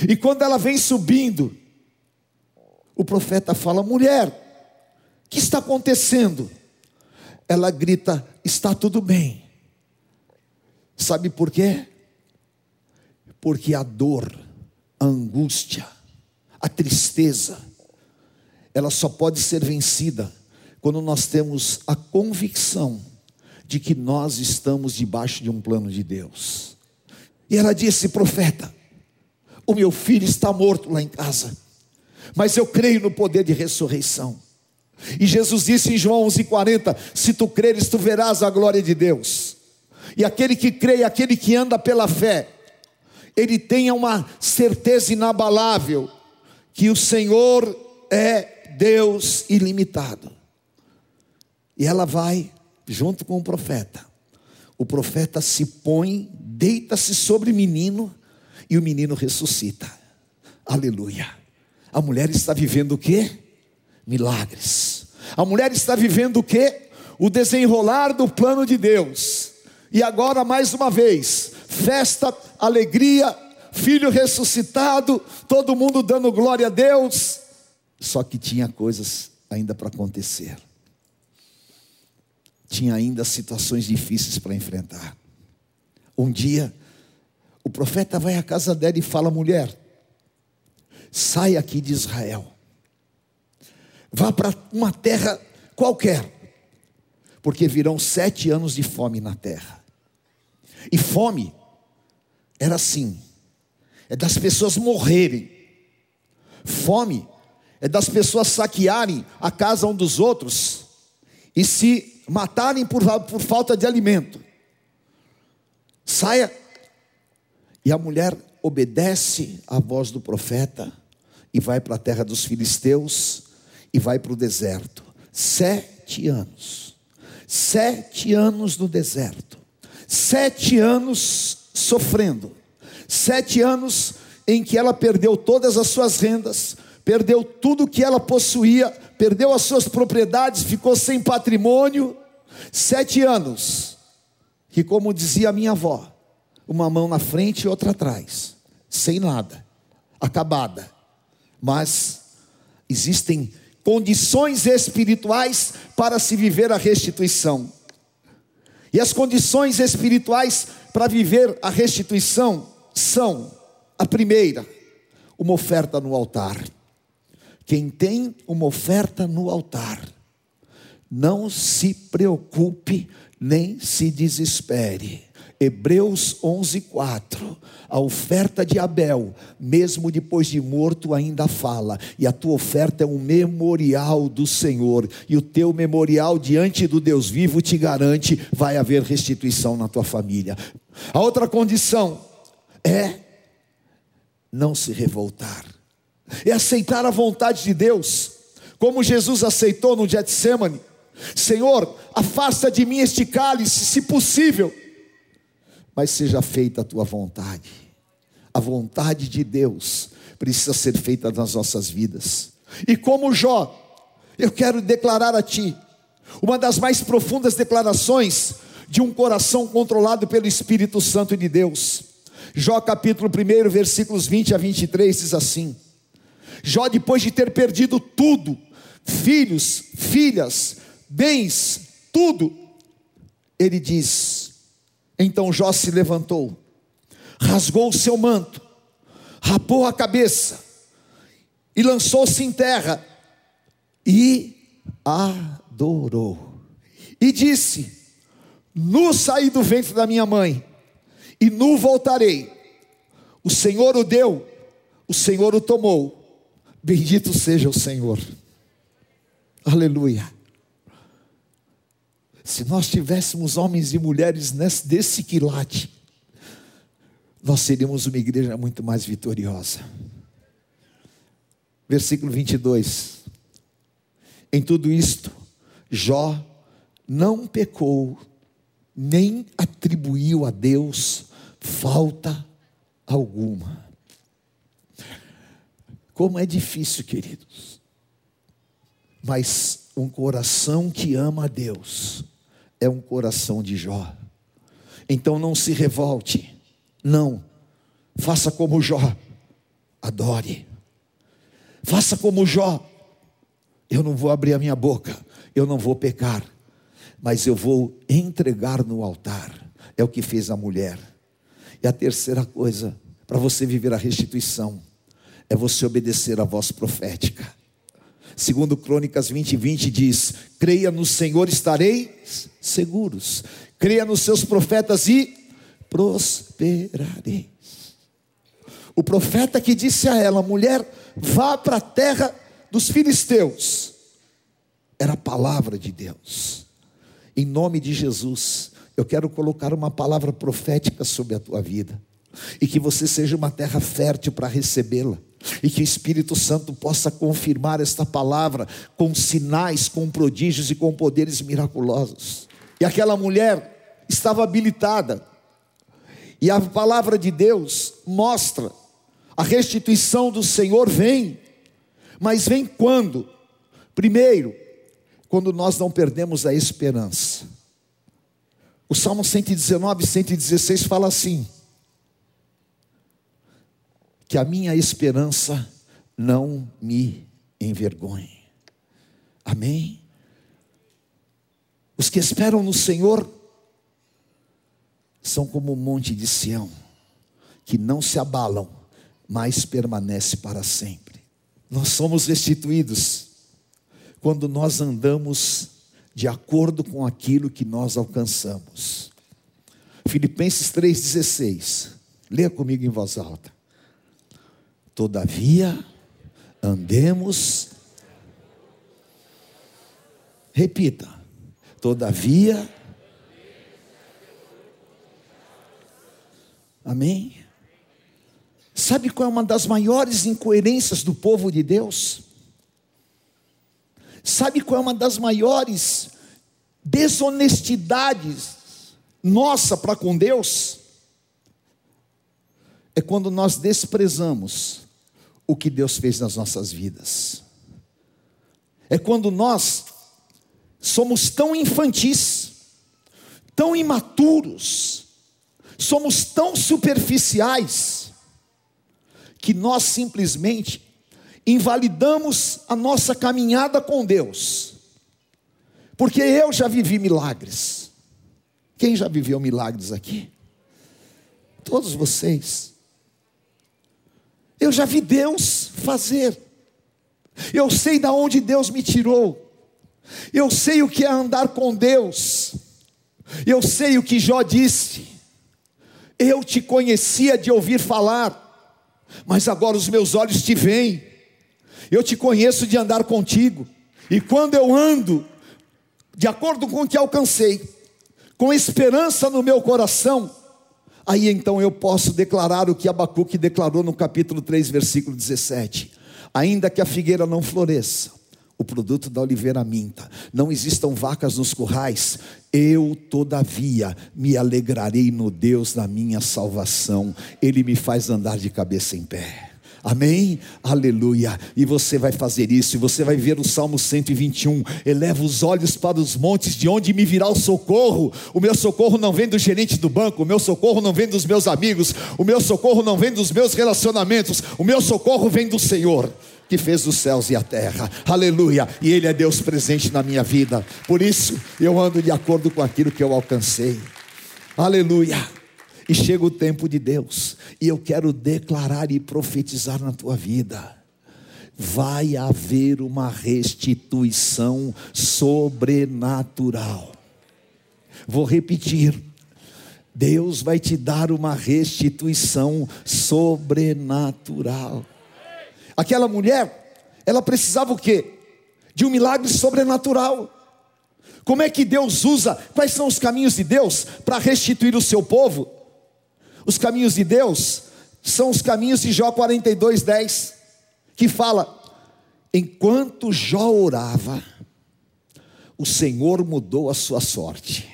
E 0.08 0.16
quando 0.16 0.44
ela 0.44 0.58
vem 0.58 0.78
subindo, 0.78 1.56
o 2.96 3.04
profeta 3.04 3.54
fala: 3.54 3.84
"Mulher, 3.84 4.28
o 4.28 5.30
que 5.30 5.40
está 5.40 5.58
acontecendo?" 5.58 6.50
Ela 7.48 7.70
grita: 7.72 8.26
"Está 8.44 8.74
tudo 8.74 9.02
bem." 9.02 9.44
Sabe 10.96 11.30
por 11.30 11.52
quê? 11.52 11.86
Porque 13.42 13.74
a 13.74 13.84
dor, 13.84 14.32
a 15.04 15.06
angústia, 15.06 15.86
a 16.62 16.70
tristeza, 16.70 17.58
ela 18.74 18.90
só 18.90 19.10
pode 19.10 19.40
ser 19.40 19.64
vencida 19.64 20.32
quando 20.80 21.02
nós 21.02 21.28
temos 21.28 21.82
a 21.86 21.94
convicção 21.94 23.02
de 23.68 23.82
que 23.82 23.94
nós 23.94 24.38
estamos 24.38 24.94
debaixo 24.94 25.44
de 25.44 25.50
um 25.50 25.60
plano 25.60 25.92
de 25.92 26.04
Deus. 26.04 26.78
E 27.50 27.58
ela 27.58 27.74
disse: 27.74 28.10
Profeta, 28.10 28.74
o 29.68 29.76
meu 29.76 29.92
filho 29.92 30.24
está 30.24 30.54
morto 30.54 30.90
lá 30.90 31.02
em 31.02 31.08
casa, 31.10 31.56
mas 32.34 32.56
eu 32.56 32.66
creio 32.66 33.02
no 33.02 33.12
poder 33.12 33.44
de 33.44 33.52
ressurreição. 33.52 34.40
E 35.20 35.26
Jesus 35.26 35.66
disse 35.66 35.94
em 35.94 35.98
João 35.98 36.26
11,40: 36.28 36.96
Se 37.14 37.34
tu 37.34 37.46
creres, 37.48 37.90
tu 37.90 37.98
verás 37.98 38.42
a 38.42 38.50
glória 38.50 38.82
de 38.82 38.96
Deus. 38.96 39.58
E 40.16 40.24
aquele 40.24 40.56
que 40.56 40.72
crê, 40.72 41.04
aquele 41.04 41.36
que 41.36 41.56
anda 41.58 41.78
pela 41.78 42.08
fé, 42.08 42.53
ele 43.36 43.58
tenha 43.58 43.94
uma 43.94 44.28
certeza 44.40 45.14
inabalável 45.14 46.10
que 46.74 46.90
o 46.90 46.96
Senhor 46.96 47.76
é 48.12 48.76
Deus 48.78 49.46
ilimitado. 49.50 50.32
E 51.78 51.86
ela 51.86 52.06
vai 52.06 52.52
junto 52.88 53.26
com 53.26 53.38
o 53.38 53.44
profeta. 53.44 54.06
O 54.78 54.86
profeta 54.86 55.42
se 55.42 55.66
põe, 55.66 56.30
deita-se 56.34 57.16
sobre 57.16 57.52
o 57.52 57.56
menino 57.56 58.14
e 58.70 58.78
o 58.78 58.82
menino 58.82 59.16
ressuscita. 59.16 59.92
Aleluia. 60.66 61.28
A 61.92 62.02
mulher 62.02 62.30
está 62.30 62.54
vivendo 62.54 62.94
o 62.94 62.98
que? 62.98 63.30
Milagres. 64.06 65.08
A 65.38 65.46
mulher 65.46 65.72
está 65.72 65.96
vivendo 65.96 66.38
o 66.38 66.44
que? 66.44 66.90
O 67.20 67.30
desenrolar 67.30 68.14
do 68.14 68.28
plano 68.28 68.66
de 68.66 68.78
Deus. 68.78 69.52
E 69.92 70.02
agora, 70.02 70.44
mais 70.44 70.74
uma 70.74 70.90
vez, 70.90 71.52
festa, 71.68 72.36
alegria, 72.66 73.36
filho 73.72 74.10
ressuscitado, 74.10 75.20
todo 75.48 75.76
mundo 75.76 76.02
dando 76.02 76.32
glória 76.32 76.68
a 76.68 76.70
Deus. 76.70 77.40
Só 78.00 78.24
que 78.24 78.38
tinha 78.38 78.68
coisas 78.68 79.32
ainda 79.50 79.76
para 79.76 79.88
acontecer. 79.88 80.58
Tinha 82.68 82.96
ainda 82.96 83.24
situações 83.24 83.86
difíceis 83.86 84.40
para 84.40 84.56
enfrentar. 84.56 85.16
Um 86.18 86.32
dia, 86.32 86.74
o 87.64 87.70
profeta 87.70 88.20
vai 88.20 88.36
à 88.36 88.44
casa 88.44 88.74
dela 88.74 88.98
e 88.98 89.02
fala: 89.02 89.30
mulher, 89.30 89.78
sai 91.12 91.58
aqui 91.58 91.82
de 91.82 91.94
Israel, 91.94 92.52
vá 94.12 94.32
para 94.32 94.54
uma 94.72 94.92
terra 94.92 95.40
qualquer, 95.76 96.32
porque 97.42 97.68
virão 97.68 98.00
sete 98.00 98.50
anos 98.50 98.74
de 98.76 98.84
fome 98.84 99.20
na 99.20 99.36
terra. 99.36 99.84
E 100.92 100.98
fome 100.98 101.54
era 102.64 102.76
assim, 102.76 103.20
é 104.10 104.16
das 104.16 104.38
pessoas 104.38 104.78
morrerem. 104.78 105.52
Fome 106.64 107.28
é 107.82 107.90
das 107.90 108.08
pessoas 108.08 108.48
saquearem 108.48 109.26
a 109.42 109.52
casa 109.52 109.86
um 109.86 109.94
dos 109.94 110.18
outros 110.18 110.86
e 111.54 111.66
se 111.66 112.22
matarem 112.26 112.86
por, 112.86 113.04
por 113.24 113.42
falta 113.42 113.76
de 113.76 113.86
alimento. 113.86 114.42
Saia. 116.06 116.50
E 117.84 117.92
a 117.92 117.98
mulher 117.98 118.34
obedece 118.62 119.60
à 119.68 119.78
voz 119.78 120.10
do 120.10 120.22
profeta 120.22 120.90
e 121.54 121.60
vai 121.60 121.82
para 121.82 121.96
a 121.96 122.00
terra 122.00 122.24
dos 122.24 122.46
filisteus 122.46 123.44
e 123.94 124.00
vai 124.00 124.18
para 124.18 124.32
o 124.32 124.38
deserto. 124.38 125.04
Sete 125.34 126.30
anos. 126.30 126.96
Sete 127.46 128.34
anos 128.34 128.78
no 128.78 128.88
deserto. 128.88 129.58
Sete 130.08 130.78
anos 130.78 131.63
sofrendo. 131.74 132.52
Sete 133.08 133.62
anos 133.62 134.16
em 134.48 134.64
que 134.64 134.78
ela 134.78 134.94
perdeu 134.94 135.36
todas 135.36 135.78
as 135.78 135.88
suas 135.88 136.20
rendas, 136.20 136.78
perdeu 137.04 137.44
tudo 137.44 137.88
que 137.88 138.04
ela 138.04 138.20
possuía, 138.20 138.90
perdeu 139.18 139.54
as 139.54 139.62
suas 139.64 139.88
propriedades, 139.88 140.64
ficou 140.64 140.96
sem 140.96 141.20
patrimônio. 141.20 142.16
Sete 142.72 143.22
anos, 143.22 143.98
que, 144.70 144.84
como 144.84 145.14
dizia 145.14 145.52
minha 145.52 145.72
avó, 145.72 146.12
uma 146.68 146.90
mão 146.90 147.08
na 147.08 147.20
frente 147.20 147.64
e 147.64 147.68
outra 147.68 147.92
atrás, 147.92 148.56
sem 148.90 149.20
nada, 149.20 149.66
acabada. 150.20 150.90
Mas 151.62 152.22
existem 152.90 153.52
condições 153.84 154.66
espirituais 154.66 155.74
para 155.96 156.20
se 156.20 156.36
viver 156.36 156.72
a 156.72 156.78
restituição. 156.78 157.72
E 158.92 159.00
as 159.00 159.12
condições 159.12 159.80
espirituais 159.80 160.68
para 160.94 161.08
viver 161.08 161.58
a 161.62 161.70
restituição 161.72 162.70
são: 162.94 163.52
a 163.98 164.06
primeira, 164.06 164.66
uma 165.38 165.54
oferta 165.54 166.00
no 166.00 166.14
altar. 166.16 166.64
Quem 167.66 167.90
tem 167.90 168.36
uma 168.48 168.66
oferta 168.66 169.26
no 169.28 169.50
altar, 169.50 170.08
não 171.10 171.50
se 171.50 171.94
preocupe 171.94 173.10
nem 173.40 173.80
se 173.80 174.12
desespere. 174.12 175.24
Hebreus 175.60 176.38
11:4. 176.44 177.58
A 177.90 178.00
oferta 178.00 178.66
de 178.66 178.80
Abel, 178.80 179.36
mesmo 179.60 180.10
depois 180.10 180.48
de 180.48 180.60
morto, 180.60 181.14
ainda 181.14 181.48
fala, 181.48 182.00
e 182.18 182.26
a 182.26 182.32
tua 182.32 182.54
oferta 182.54 183.04
é 183.04 183.08
um 183.08 183.20
memorial 183.20 184.28
do 184.28 184.48
Senhor, 184.48 185.08
e 185.30 185.38
o 185.38 185.42
teu 185.42 185.72
memorial 185.72 186.40
diante 186.40 186.88
do 186.88 187.00
Deus 187.00 187.30
vivo 187.30 187.62
te 187.62 187.78
garante 187.78 188.42
vai 188.52 188.78
haver 188.78 189.04
restituição 189.04 189.78
na 189.78 189.88
tua 189.88 190.04
família. 190.04 190.58
A 191.14 191.20
outra 191.20 191.48
condição 191.48 192.20
é 192.84 193.16
não 194.52 194.74
se 194.74 194.92
revoltar 194.92 195.74
é 196.46 196.52
aceitar 196.52 197.06
a 197.06 197.12
vontade 197.12 197.64
de 197.64 197.74
Deus, 197.74 198.32
como 198.80 199.04
Jesus 199.04 199.44
aceitou 199.44 199.96
no 199.96 200.08
Getsemane. 200.08 200.80
Senhor, 201.36 201.96
afasta 202.14 202.72
de 202.72 202.86
mim 202.86 202.98
este 202.98 203.26
cálice, 203.26 203.86
se 203.86 204.02
possível, 204.04 204.74
mas 205.96 206.10
seja 206.10 206.42
feita 206.42 206.82
a 206.82 206.84
tua 206.84 207.04
vontade. 207.04 207.70
A 208.54 208.60
vontade 208.60 209.28
de 209.28 209.44
Deus 209.44 210.10
precisa 210.38 210.74
ser 210.74 210.98
feita 210.98 211.32
nas 211.32 211.54
nossas 211.54 211.90
vidas. 211.90 212.54
E 212.88 212.98
como 212.98 213.34
Jó, 213.34 213.80
eu 214.38 214.52
quero 214.52 214.82
declarar 214.82 215.36
a 215.36 215.42
ti 215.42 215.76
uma 216.42 216.58
das 216.58 216.80
mais 216.80 217.02
profundas 217.02 217.56
declarações 217.56 218.56
de 218.90 219.02
um 219.02 219.14
coração 219.14 219.68
controlado 219.68 220.28
pelo 220.28 220.48
Espírito 220.48 221.00
Santo 221.00 221.38
de 221.38 221.48
Deus. 221.48 222.04
Jó 222.54 222.80
capítulo 222.82 223.30
1, 223.30 223.70
versículos 223.70 224.28
20 224.28 224.54
a 224.54 224.58
23 224.58 225.18
diz 225.18 225.34
assim: 225.34 225.76
Jó, 226.64 226.88
depois 226.88 227.22
de 227.22 227.32
ter 227.32 227.52
perdido 227.52 228.00
tudo, 228.00 228.58
filhos, 229.06 229.84
filhas, 229.96 230.78
bens, 231.10 231.82
tudo, 232.12 232.56
ele 233.58 233.80
diz: 233.80 234.33
Então 235.18 235.54
Jó 235.54 235.72
se 235.72 235.92
levantou, 235.92 236.58
rasgou 237.40 237.90
o 237.90 237.94
seu 237.94 238.18
manto, 238.18 238.62
rapou 239.42 239.86
a 239.86 239.94
cabeça 239.94 240.64
e 241.76 241.84
lançou-se 241.84 242.44
em 242.44 242.52
terra 242.52 243.06
e 244.06 244.56
adorou. 245.04 246.54
E 247.20 247.32
disse: 247.32 247.92
Nu 248.74 249.14
saí 249.14 249.50
do 249.50 249.64
ventre 249.64 249.94
da 249.94 250.08
minha 250.08 250.26
mãe, 250.26 250.64
e 251.40 251.50
nu 251.50 251.78
voltarei. 251.78 252.52
O 253.44 253.50
Senhor 253.50 253.96
o 253.98 254.04
deu, 254.04 254.48
o 255.08 255.14
Senhor 255.14 255.54
o 255.54 255.62
tomou. 255.62 256.20
Bendito 256.82 257.38
seja 257.38 257.70
o 257.70 257.74
Senhor. 257.74 258.20
Aleluia. 259.66 260.33
Se 262.44 262.66
nós 262.66 262.90
tivéssemos 262.90 263.56
homens 263.56 263.94
e 263.94 264.00
mulheres 264.00 264.52
nesse, 264.52 264.86
desse 264.86 265.24
quilate, 265.24 265.90
nós 267.42 267.62
seríamos 267.62 268.06
uma 268.06 268.18
igreja 268.18 268.58
muito 268.58 268.84
mais 268.84 269.06
vitoriosa. 269.06 269.80
Versículo 271.88 272.32
22. 272.32 273.24
Em 274.52 274.62
tudo 274.62 274.92
isto, 274.92 275.32
Jó 275.90 276.46
não 277.08 277.48
pecou, 277.48 278.20
nem 278.96 279.46
atribuiu 279.58 280.46
a 280.46 280.52
Deus 280.52 281.26
falta 281.60 282.46
alguma. 283.08 283.86
Como 286.14 286.38
é 286.38 286.46
difícil, 286.46 287.06
queridos. 287.06 287.80
Mas 289.24 289.88
um 289.96 290.10
coração 290.10 290.92
que 290.92 291.16
ama 291.16 291.46
a 291.46 291.48
Deus 291.48 292.26
é 292.84 292.90
um 292.90 293.00
coração 293.00 293.64
de 293.64 293.78
Jó. 293.78 294.14
Então 295.08 295.40
não 295.40 295.56
se 295.56 295.72
revolte. 295.72 296.54
Não. 297.04 297.44
Faça 298.16 298.52
como 298.52 298.82
Jó. 298.82 299.16
Adore. 300.02 300.68
Faça 301.84 302.18
como 302.18 302.46
Jó. 302.46 302.86
Eu 303.90 304.04
não 304.04 304.16
vou 304.16 304.32
abrir 304.32 304.54
a 304.54 304.60
minha 304.60 304.76
boca. 304.76 305.18
Eu 305.56 305.66
não 305.66 305.78
vou 305.78 305.96
pecar. 305.96 306.44
Mas 307.22 307.48
eu 307.48 307.56
vou 307.56 307.98
entregar 308.10 308.84
no 308.84 309.04
altar. 309.04 309.72
É 309.96 310.04
o 310.04 310.08
que 310.08 310.22
fez 310.22 310.50
a 310.50 310.58
mulher. 310.58 311.00
E 311.82 311.88
a 311.88 311.94
terceira 311.94 312.46
coisa, 312.46 312.96
para 313.26 313.38
você 313.38 313.66
viver 313.66 313.94
a 313.94 313.98
restituição, 313.98 314.82
é 315.50 315.56
você 315.56 315.86
obedecer 315.86 316.40
a 316.40 316.44
voz 316.44 316.72
profética. 316.72 317.46
Segundo 318.36 318.76
Crônicas 318.76 319.30
20, 319.30 319.56
20 319.56 319.92
diz: 319.92 320.34
creia 320.60 320.92
no 320.92 321.06
Senhor, 321.06 321.48
estareis 321.50 322.50
seguros. 322.60 323.44
Creia 323.78 324.06
nos 324.06 324.22
seus 324.22 324.44
profetas 324.46 325.08
e 325.08 325.36
prosperareis. 325.90 327.48
O 328.96 329.04
profeta 329.04 329.60
que 329.60 329.76
disse 329.76 330.08
a 330.08 330.16
ela, 330.16 330.42
mulher, 330.42 330.88
vá 331.16 331.58
para 331.58 331.78
a 331.78 331.82
terra 331.82 332.34
dos 332.72 332.90
filisteus, 332.90 333.94
era 334.98 335.14
a 335.14 335.18
palavra 335.18 335.78
de 335.78 335.92
Deus. 335.92 336.66
Em 337.36 337.46
nome 337.46 337.80
de 337.80 337.94
Jesus, 337.94 338.72
eu 338.96 339.04
quero 339.04 339.30
colocar 339.30 339.74
uma 339.74 339.92
palavra 339.92 340.32
profética 340.32 341.04
sobre 341.04 341.36
a 341.36 341.40
tua 341.40 341.62
vida, 341.62 342.00
e 342.62 342.68
que 342.68 342.80
você 342.80 343.08
seja 343.08 343.36
uma 343.36 343.52
terra 343.52 343.80
fértil 343.80 344.32
para 344.32 344.48
recebê-la 344.48 345.18
e 345.62 345.70
que 345.70 345.82
o 345.82 345.84
Espírito 345.84 346.36
Santo 346.36 346.74
possa 346.74 347.12
confirmar 347.12 347.80
esta 347.82 348.06
palavra 348.06 348.68
com 348.98 349.14
sinais, 349.14 349.88
com 349.88 350.10
prodígios 350.10 350.72
e 350.72 350.76
com 350.76 350.94
poderes 350.94 351.42
miraculosos. 351.42 352.48
E 352.80 352.86
aquela 352.86 353.18
mulher 353.18 354.06
estava 354.10 354.44
habilitada, 354.44 355.26
e 356.42 356.52
a 356.52 356.60
palavra 356.60 357.18
de 357.18 357.32
Deus 357.32 357.94
mostra 358.06 358.72
a 359.36 359.44
restituição 359.44 360.32
do 360.32 360.44
Senhor 360.44 360.90
vem, 360.90 361.40
mas 362.20 362.48
vem 362.48 362.66
quando? 362.66 363.28
Primeiro, 363.96 364.54
quando 365.28 365.52
nós 365.52 365.78
não 365.78 365.90
perdemos 365.90 366.46
a 366.46 366.54
esperança. 366.54 367.46
O 368.88 368.94
Salmo 368.94 369.24
119, 369.24 370.06
116 370.06 370.84
fala 370.84 371.08
assim: 371.08 371.48
que 374.34 374.38
a 374.40 374.44
minha 374.44 374.76
esperança 374.76 375.72
não 376.18 376.68
me 376.82 377.28
envergonhe. 377.62 378.40
Amém? 379.46 380.02
Os 381.96 382.10
que 382.10 382.18
esperam 382.18 382.64
no 382.64 382.74
Senhor 382.74 383.32
são 385.22 385.46
como 385.46 385.72
o 385.74 385.76
monte 385.76 386.16
de 386.16 386.26
Sião, 386.26 386.68
que 387.64 387.78
não 387.78 388.02
se 388.02 388.18
abalam, 388.18 388.68
mas 389.30 389.66
permanece 389.66 390.38
para 390.38 390.64
sempre. 390.64 391.22
Nós 391.70 391.90
somos 391.90 392.26
restituídos 392.26 393.28
quando 394.20 394.50
nós 394.50 394.82
andamos 394.82 395.70
de 396.16 396.28
acordo 396.28 396.84
com 396.84 397.06
aquilo 397.06 397.52
que 397.52 397.64
nós 397.64 397.98
alcançamos. 397.98 399.12
Filipenses 400.08 400.72
3,16. 400.72 401.92
Leia 402.32 402.50
comigo 402.50 402.84
em 402.84 402.90
voz 402.90 403.20
alta. 403.20 403.53
Todavia, 404.96 405.84
andemos. 406.62 407.70
Repita. 410.52 411.10
Todavia. 411.82 412.70
Amém? 416.86 417.44
Sabe 418.74 419.10
qual 419.10 419.28
é 419.28 419.32
uma 419.32 419.44
das 419.44 419.66
maiores 419.66 420.26
incoerências 420.26 421.04
do 421.04 421.14
povo 421.14 421.52
de 421.52 421.64
Deus? 421.64 422.24
Sabe 424.24 424.62
qual 424.62 424.80
é 424.80 424.82
uma 424.82 424.94
das 424.94 425.18
maiores 425.18 426.12
desonestidades 426.84 428.94
nossa 429.24 429.76
para 429.76 429.96
com 429.96 430.18
Deus? 430.18 430.80
É 432.96 433.02
quando 433.02 433.32
nós 433.32 433.58
desprezamos 433.58 434.83
o 435.46 435.56
que 435.56 435.70
Deus 435.70 435.98
fez 435.98 436.20
nas 436.20 436.36
nossas 436.36 436.72
vidas. 436.72 437.44
É 438.90 438.98
quando 438.98 439.32
nós 439.32 439.86
somos 440.80 441.30
tão 441.30 441.56
infantis, 441.56 442.52
tão 443.56 443.76
imaturos, 443.76 445.06
somos 445.78 446.26
tão 446.26 446.56
superficiais, 446.56 448.12
que 449.40 449.54
nós 449.54 449.84
simplesmente 449.84 450.82
invalidamos 451.46 452.62
a 452.70 452.76
nossa 452.76 453.14
caminhada 453.14 453.82
com 453.82 454.06
Deus. 454.06 454.76
Porque 455.98 456.22
eu 456.22 456.52
já 456.54 456.68
vivi 456.68 456.98
milagres. 456.98 457.92
Quem 458.78 458.96
já 458.96 459.08
viveu 459.08 459.40
milagres 459.40 459.92
aqui? 459.92 460.32
Todos 461.64 461.94
vocês. 461.94 462.73
Eu 464.64 464.72
já 464.72 464.86
vi 464.86 465.02
Deus 465.02 465.72
fazer. 465.84 466.38
Eu 467.54 467.70
sei 467.70 468.00
da 468.00 468.14
onde 468.14 468.40
Deus 468.40 468.70
me 468.70 468.82
tirou. 468.82 469.52
Eu 470.32 470.50
sei 470.50 470.82
o 470.82 470.88
que 470.88 471.04
é 471.04 471.12
andar 471.12 471.50
com 471.50 471.76
Deus. 471.76 472.56
Eu 473.46 473.62
sei 473.62 473.98
o 473.98 474.04
que 474.04 474.22
Jó 474.22 474.42
disse. 474.42 475.06
Eu 476.18 476.42
te 476.46 476.62
conhecia 476.62 477.38
de 477.38 477.52
ouvir 477.52 477.78
falar, 477.78 478.40
mas 479.26 479.50
agora 479.50 479.76
os 479.76 479.90
meus 479.90 480.16
olhos 480.16 480.42
te 480.42 480.56
veem. 480.56 481.04
Eu 481.92 482.02
te 482.02 482.16
conheço 482.16 482.66
de 482.66 482.78
andar 482.78 483.04
contigo. 483.04 483.68
E 484.10 484.22
quando 484.22 484.54
eu 484.54 484.74
ando 484.74 485.28
de 486.16 486.26
acordo 486.26 486.70
com 486.70 486.84
o 486.84 486.88
que 486.88 486.96
alcancei, 486.96 487.62
com 488.38 488.54
esperança 488.54 489.30
no 489.30 489.44
meu 489.44 489.62
coração, 489.62 490.34
Aí 491.06 491.30
então 491.30 491.62
eu 491.62 491.72
posso 491.72 492.14
declarar 492.14 492.70
o 492.70 492.76
que 492.76 492.88
Abacuque 492.88 493.38
declarou 493.38 493.84
no 493.84 493.94
capítulo 493.94 494.42
3, 494.42 494.70
versículo 494.70 495.16
17: 495.16 495.92
Ainda 496.34 496.70
que 496.70 496.82
a 496.82 496.86
figueira 496.86 497.26
não 497.26 497.42
floresça, 497.42 498.12
o 498.58 498.64
produto 498.64 499.10
da 499.10 499.22
oliveira 499.22 499.64
minta, 499.64 500.10
não 500.34 500.52
existam 500.52 500.90
vacas 500.90 501.38
nos 501.38 501.54
currais, 501.54 502.20
eu 502.52 502.98
todavia 503.10 503.96
me 504.16 504.38
alegrarei 504.38 505.12
no 505.12 505.30
Deus 505.30 505.74
da 505.74 505.88
minha 505.88 506.22
salvação, 506.22 507.14
Ele 507.42 507.64
me 507.64 507.76
faz 507.76 508.10
andar 508.10 508.38
de 508.38 508.50
cabeça 508.50 508.96
em 508.96 509.04
pé. 509.04 509.53
Amém? 509.84 510.40
Aleluia. 510.64 511.38
E 511.58 511.66
você 511.66 511.98
vai 511.98 512.14
fazer 512.14 512.50
isso, 512.52 512.78
e 512.78 512.80
você 512.80 513.04
vai 513.04 513.18
ver 513.18 513.38
o 513.38 513.48
Salmo 513.48 513.78
121. 513.78 514.64
Eleva 514.86 515.22
os 515.22 515.44
olhos 515.44 515.76
para 515.76 516.00
os 516.00 516.16
montes, 516.16 516.56
de 516.56 516.70
onde 516.70 516.94
me 516.94 517.04
virá 517.04 517.28
o 517.28 517.36
socorro. 517.36 518.14
O 518.34 518.40
meu 518.40 518.56
socorro 518.56 518.98
não 518.98 519.12
vem 519.12 519.28
do 519.28 519.38
gerente 519.38 519.78
do 519.78 519.90
banco, 519.90 520.24
o 520.24 520.26
meu 520.26 520.40
socorro 520.40 520.80
não 520.80 520.94
vem 520.94 521.08
dos 521.08 521.26
meus 521.26 521.48
amigos, 521.48 521.94
o 522.18 522.24
meu 522.24 522.40
socorro 522.40 522.82
não 522.82 522.98
vem 522.98 523.12
dos 523.12 523.30
meus 523.30 523.54
relacionamentos, 523.54 524.42
o 524.58 524.64
meu 524.64 524.80
socorro 524.80 525.30
vem 525.30 525.50
do 525.50 525.60
Senhor 525.60 526.10
que 526.48 526.58
fez 526.58 526.86
os 526.86 526.98
céus 526.98 527.30
e 527.32 527.36
a 527.36 527.42
terra. 527.42 527.90
Aleluia. 528.06 528.68
E 528.80 528.92
Ele 528.92 529.08
é 529.08 529.14
Deus 529.14 529.42
presente 529.42 529.92
na 529.92 530.04
minha 530.04 530.22
vida. 530.22 530.64
Por 530.88 531.02
isso, 531.02 531.40
eu 531.60 531.80
ando 531.80 532.02
de 532.02 532.12
acordo 532.12 532.52
com 532.52 532.62
aquilo 532.62 532.92
que 532.92 533.02
eu 533.02 533.12
alcancei. 533.12 533.80
Aleluia. 534.56 535.43
E 535.88 535.94
chega 535.94 536.26
o 536.26 536.32
tempo 536.32 536.68
de 536.70 536.80
Deus, 536.80 537.38
e 537.60 537.68
eu 537.68 537.78
quero 537.78 538.14
declarar 538.14 538.90
e 538.92 539.00
profetizar 539.00 539.82
na 539.82 539.92
tua 539.92 540.16
vida. 540.16 540.78
Vai 541.58 542.16
haver 542.16 542.82
uma 542.82 543.10
restituição 543.10 544.74
sobrenatural. 544.94 546.94
Vou 548.08 548.26
repetir. 548.26 549.00
Deus 549.94 550.42
vai 550.42 550.58
te 550.58 550.76
dar 550.76 551.12
uma 551.12 551.36
restituição 551.36 552.68
sobrenatural. 552.84 554.84
Aquela 555.78 556.08
mulher, 556.08 556.74
ela 557.06 557.22
precisava 557.22 557.74
o 557.74 557.78
quê? 557.78 558.16
De 558.74 558.86
um 558.86 558.90
milagre 558.90 559.30
sobrenatural. 559.30 560.32
Como 561.24 561.42
é 561.42 561.50
que 561.50 561.64
Deus 561.64 562.04
usa? 562.04 562.36
Quais 562.54 562.72
são 562.72 562.88
os 562.88 562.98
caminhos 562.98 563.36
de 563.36 563.44
Deus 563.44 563.86
para 564.04 564.18
restituir 564.18 564.76
o 564.76 564.82
seu 564.82 565.04
povo? 565.04 565.63
Os 566.46 566.58
caminhos 566.58 566.96
de 566.96 567.04
Deus 567.04 567.64
são 568.02 568.30
os 568.30 568.42
caminhos 568.42 568.82
de 568.82 568.92
Jó 568.92 569.12
42, 569.12 569.82
10, 569.82 570.34
que 570.96 571.08
fala: 571.08 571.62
enquanto 572.34 573.12
Jó 573.12 573.50
orava, 573.50 574.24
o 575.58 575.66
Senhor 575.66 576.26
mudou 576.26 576.70
a 576.70 576.74
sua 576.74 577.00
sorte 577.00 577.70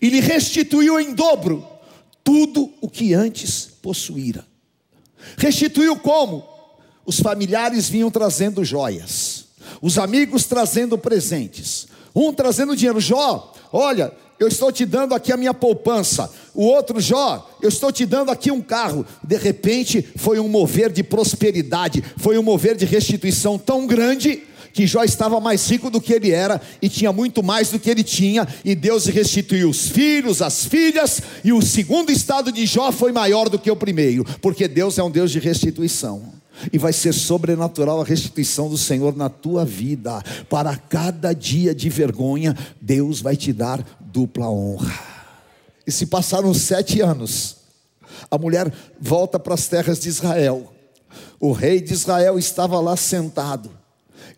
e 0.00 0.08
lhe 0.08 0.20
restituiu 0.20 0.98
em 0.98 1.14
dobro 1.14 1.66
tudo 2.24 2.72
o 2.80 2.88
que 2.88 3.14
antes 3.14 3.68
possuíra. 3.80 4.44
Restituiu 5.36 5.96
como? 5.96 6.46
Os 7.04 7.20
familiares 7.20 7.88
vinham 7.88 8.10
trazendo 8.10 8.64
joias, 8.64 9.46
os 9.80 9.98
amigos 9.98 10.44
trazendo 10.44 10.98
presentes, 10.98 11.86
um 12.14 12.32
trazendo 12.32 12.76
dinheiro. 12.76 13.00
Jó, 13.00 13.54
olha, 13.72 14.12
eu 14.38 14.48
estou 14.48 14.70
te 14.70 14.86
dando 14.86 15.14
aqui 15.14 15.32
a 15.32 15.36
minha 15.36 15.54
poupança. 15.54 16.30
O 16.54 16.64
outro, 16.64 17.00
Jó, 17.00 17.48
eu 17.60 17.68
estou 17.68 17.90
te 17.90 18.06
dando 18.06 18.30
aqui 18.30 18.50
um 18.50 18.60
carro. 18.60 19.04
De 19.22 19.36
repente, 19.36 20.06
foi 20.16 20.38
um 20.38 20.48
mover 20.48 20.90
de 20.90 21.02
prosperidade, 21.02 22.04
foi 22.16 22.38
um 22.38 22.42
mover 22.42 22.76
de 22.76 22.84
restituição 22.84 23.58
tão 23.58 23.86
grande 23.86 24.42
que 24.72 24.86
Jó 24.86 25.02
estava 25.02 25.40
mais 25.40 25.68
rico 25.68 25.90
do 25.90 26.00
que 26.00 26.12
ele 26.12 26.30
era 26.30 26.60
e 26.80 26.88
tinha 26.88 27.12
muito 27.12 27.42
mais 27.42 27.70
do 27.70 27.80
que 27.80 27.90
ele 27.90 28.04
tinha, 28.04 28.46
e 28.64 28.76
Deus 28.76 29.06
restituiu 29.06 29.70
os 29.70 29.88
filhos, 29.88 30.40
as 30.40 30.64
filhas, 30.64 31.20
e 31.42 31.52
o 31.52 31.60
segundo 31.60 32.12
estado 32.12 32.52
de 32.52 32.64
Jó 32.64 32.92
foi 32.92 33.10
maior 33.10 33.48
do 33.48 33.58
que 33.58 33.70
o 33.70 33.74
primeiro, 33.74 34.24
porque 34.40 34.68
Deus 34.68 34.96
é 34.96 35.02
um 35.02 35.10
Deus 35.10 35.32
de 35.32 35.40
restituição. 35.40 36.38
E 36.72 36.78
vai 36.78 36.92
ser 36.92 37.12
sobrenatural 37.14 38.00
a 38.00 38.04
restituição 38.04 38.68
do 38.68 38.76
Senhor 38.76 39.16
na 39.16 39.28
tua 39.28 39.64
vida. 39.64 40.20
Para 40.48 40.76
cada 40.76 41.32
dia 41.32 41.72
de 41.72 41.88
vergonha, 41.88 42.56
Deus 42.80 43.20
vai 43.20 43.36
te 43.36 43.52
dar 43.52 43.84
dupla 44.12 44.50
honra. 44.50 44.92
E 45.86 45.92
se 45.92 46.06
passaram 46.06 46.52
sete 46.52 47.00
anos, 47.00 47.56
a 48.30 48.36
mulher 48.36 48.72
volta 49.00 49.38
para 49.38 49.54
as 49.54 49.68
terras 49.68 49.98
de 50.00 50.08
Israel. 50.08 50.72
O 51.40 51.52
rei 51.52 51.80
de 51.80 51.92
Israel 51.92 52.38
estava 52.38 52.80
lá 52.80 52.96
sentado. 52.96 53.70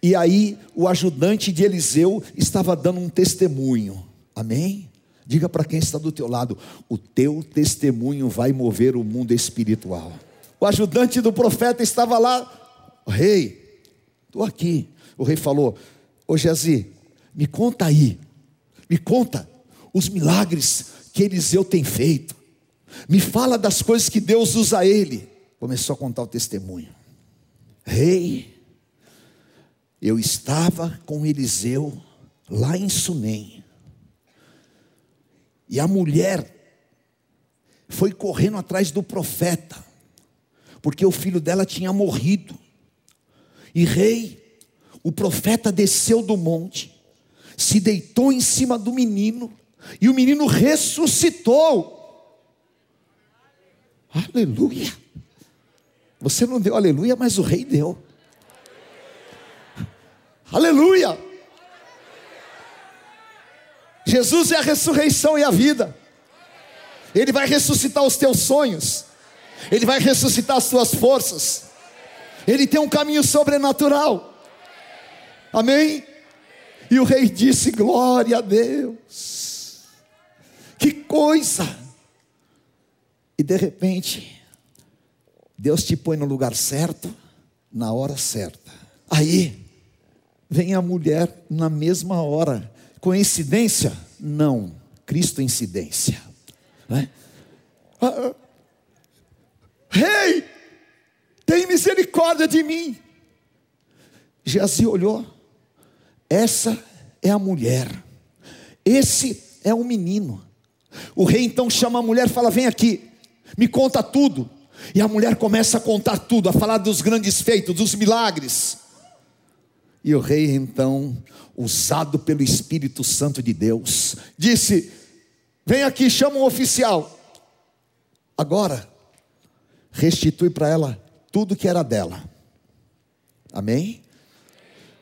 E 0.03 0.15
aí 0.15 0.59
o 0.75 0.87
ajudante 0.87 1.53
de 1.53 1.65
Eliseu 1.65 2.23
estava 2.37 2.77
dando 2.77 3.01
um 3.01 3.09
testemunho. 3.09 4.07
Amém? 4.35 4.89
Diga 5.27 5.49
para 5.49 5.65
quem 5.65 5.79
está 5.79 5.99
do 5.99 6.13
teu 6.13 6.29
lado: 6.29 6.57
o 6.89 6.97
teu 6.97 7.43
testemunho 7.43 8.29
vai 8.29 8.53
mover 8.53 8.97
o 8.97 9.05
mundo 9.05 9.33
espiritual 9.33 10.13
o 10.61 10.67
ajudante 10.67 11.23
do 11.23 11.33
profeta 11.33 11.83
estava 11.83 12.19
lá, 12.19 13.03
rei, 13.09 13.81
estou 14.27 14.45
aqui. 14.45 14.91
O 15.17 15.25
rei 15.25 15.37
falou: 15.37 15.75
Ô 16.29 16.37
Gezi, 16.37 16.93
me 17.35 17.47
conta 17.47 17.87
aí, 17.87 18.21
me 18.89 18.99
conta 18.99 19.49
os 19.93 20.09
milagres 20.09 20.87
que 21.13 21.23
Eliseu 21.23 21.65
tem 21.65 21.85
feito, 21.85 22.35
me 23.09 23.21
fala 23.21 23.57
das 23.57 23.83
coisas 23.83 24.09
que 24.09 24.21
Deus 24.21 24.55
usa 24.55 24.85
ele. 24.85 25.29
Começou 25.59 25.95
a 25.95 25.97
contar 25.97 26.23
o 26.23 26.27
testemunho. 26.27 26.95
Rei, 27.85 28.55
eu 30.01 30.19
estava 30.19 31.01
com 31.07 31.27
Eliseu 31.27 32.01
lá 32.49 32.77
em 32.77 32.89
Sunem, 32.89 33.63
e 35.69 35.79
a 35.79 35.87
mulher 35.87 36.57
foi 37.89 38.13
correndo 38.13 38.57
atrás 38.57 38.91
do 38.91 39.03
profeta 39.03 39.91
porque 40.83 41.05
o 41.05 41.11
filho 41.11 41.41
dela 41.41 41.67
tinha 41.67 41.93
morrido. 41.93 42.59
E 43.75 43.85
rei, 43.85 44.59
o 45.03 45.13
profeta 45.13 45.71
desceu 45.71 46.23
do 46.23 46.37
monte, 46.37 46.95
se 47.57 47.79
deitou 47.79 48.33
em 48.33 48.41
cima 48.41 48.79
do 48.79 48.93
menino, 48.93 49.53
e 50.01 50.09
o 50.09 50.15
menino 50.15 50.47
ressuscitou. 50.47 51.99
Aleluia. 54.13 54.93
Você 56.21 56.47
não 56.47 56.61
deu 56.61 56.77
aleluia, 56.77 57.17
mas 57.17 57.39
o 57.39 57.43
rei 57.43 57.65
deu. 57.65 57.99
Aleluia. 60.53 61.19
Jesus 64.05 64.51
é 64.51 64.57
a 64.57 64.63
ressurreição 64.63 65.39
e 65.39 65.45
a 65.45 65.51
vida. 65.51 65.97
Ele 67.15 67.33
vai 67.33 67.47
ressuscitar 67.47 68.03
os 68.05 68.17
teus 68.17 68.41
sonhos. 68.41 69.05
Ele 69.71 69.87
vai 69.87 69.99
ressuscitar 69.99 70.57
as 70.57 70.65
suas 70.65 70.95
forças. 70.95 71.71
Ele 72.47 72.67
tem 72.67 72.81
um 72.81 72.89
caminho 72.89 73.23
sobrenatural. 73.23 74.35
Amém? 75.53 76.05
E 76.91 76.99
o 76.99 77.05
rei 77.05 77.29
disse: 77.29 77.71
Glória 77.71 78.39
a 78.39 78.41
Deus. 78.41 79.50
Que 80.91 81.05
coisa! 81.05 81.79
E 83.39 83.45
de 83.45 83.57
repente, 83.57 84.43
Deus 85.57 85.85
te 85.85 85.97
põe 85.97 86.17
no 86.17 86.25
lugar 86.25 86.53
certo, 86.57 87.15
na 87.73 87.93
hora 87.93 88.17
certa. 88.17 88.73
Aí, 89.09 89.65
vem 90.49 90.75
a 90.75 90.83
mulher 90.83 91.45
na 91.49 91.71
mesma 91.71 92.21
hora. 92.21 92.69
Coincidência? 93.01 93.97
Não. 94.19 94.75
Cristo 95.07 95.41
incidência. 95.41 96.21
Né? 96.89 97.09
Rei, 99.89 100.45
tem 101.47 101.69
misericórdia 101.69 102.49
de 102.49 102.65
mim. 102.65 102.99
Geazi 104.45 104.85
olhou, 104.85 105.25
essa 106.29 106.77
é 107.23 107.31
a 107.31 107.39
mulher, 107.39 107.87
esse 108.85 109.61
é 109.63 109.73
o 109.73 109.85
menino. 109.85 110.50
O 111.15 111.25
rei 111.25 111.45
então 111.45 111.71
chama 111.71 111.99
a 111.99 112.03
mulher 112.03 112.27
e 112.27 112.31
fala: 112.31 112.51
Vem 112.51 112.67
aqui, 112.67 113.09
me 113.57 113.69
conta 113.69 114.03
tudo. 114.03 114.49
E 114.95 115.01
a 115.01 115.09
mulher 115.09 115.37
começa 115.37 115.77
a 115.77 115.81
contar 115.81 116.19
tudo, 116.19 116.49
a 116.49 116.53
falar 116.53 116.79
dos 116.79 117.03
grandes 117.03 117.41
feitos, 117.43 117.75
dos 117.75 117.95
milagres. 117.95 118.79
E 120.03 120.15
o 120.15 120.21
rei 120.21 120.55
então, 120.55 121.17
usado 121.57 122.19
pelo 122.19 122.43
Espírito 122.43 123.05
Santo 123.05 123.43
de 123.43 123.53
Deus, 123.53 124.17
disse: 124.37 124.93
Vem 125.67 125.83
aqui, 125.83 126.09
chama 126.09 126.37
um 126.37 126.45
oficial. 126.45 127.19
Agora, 128.37 128.89
restitui 129.93 130.49
para 130.49 130.69
ela 130.69 131.11
tudo 131.31 131.55
que 131.55 131.69
era 131.69 131.83
dela. 131.83 132.25
Amém? 133.53 134.03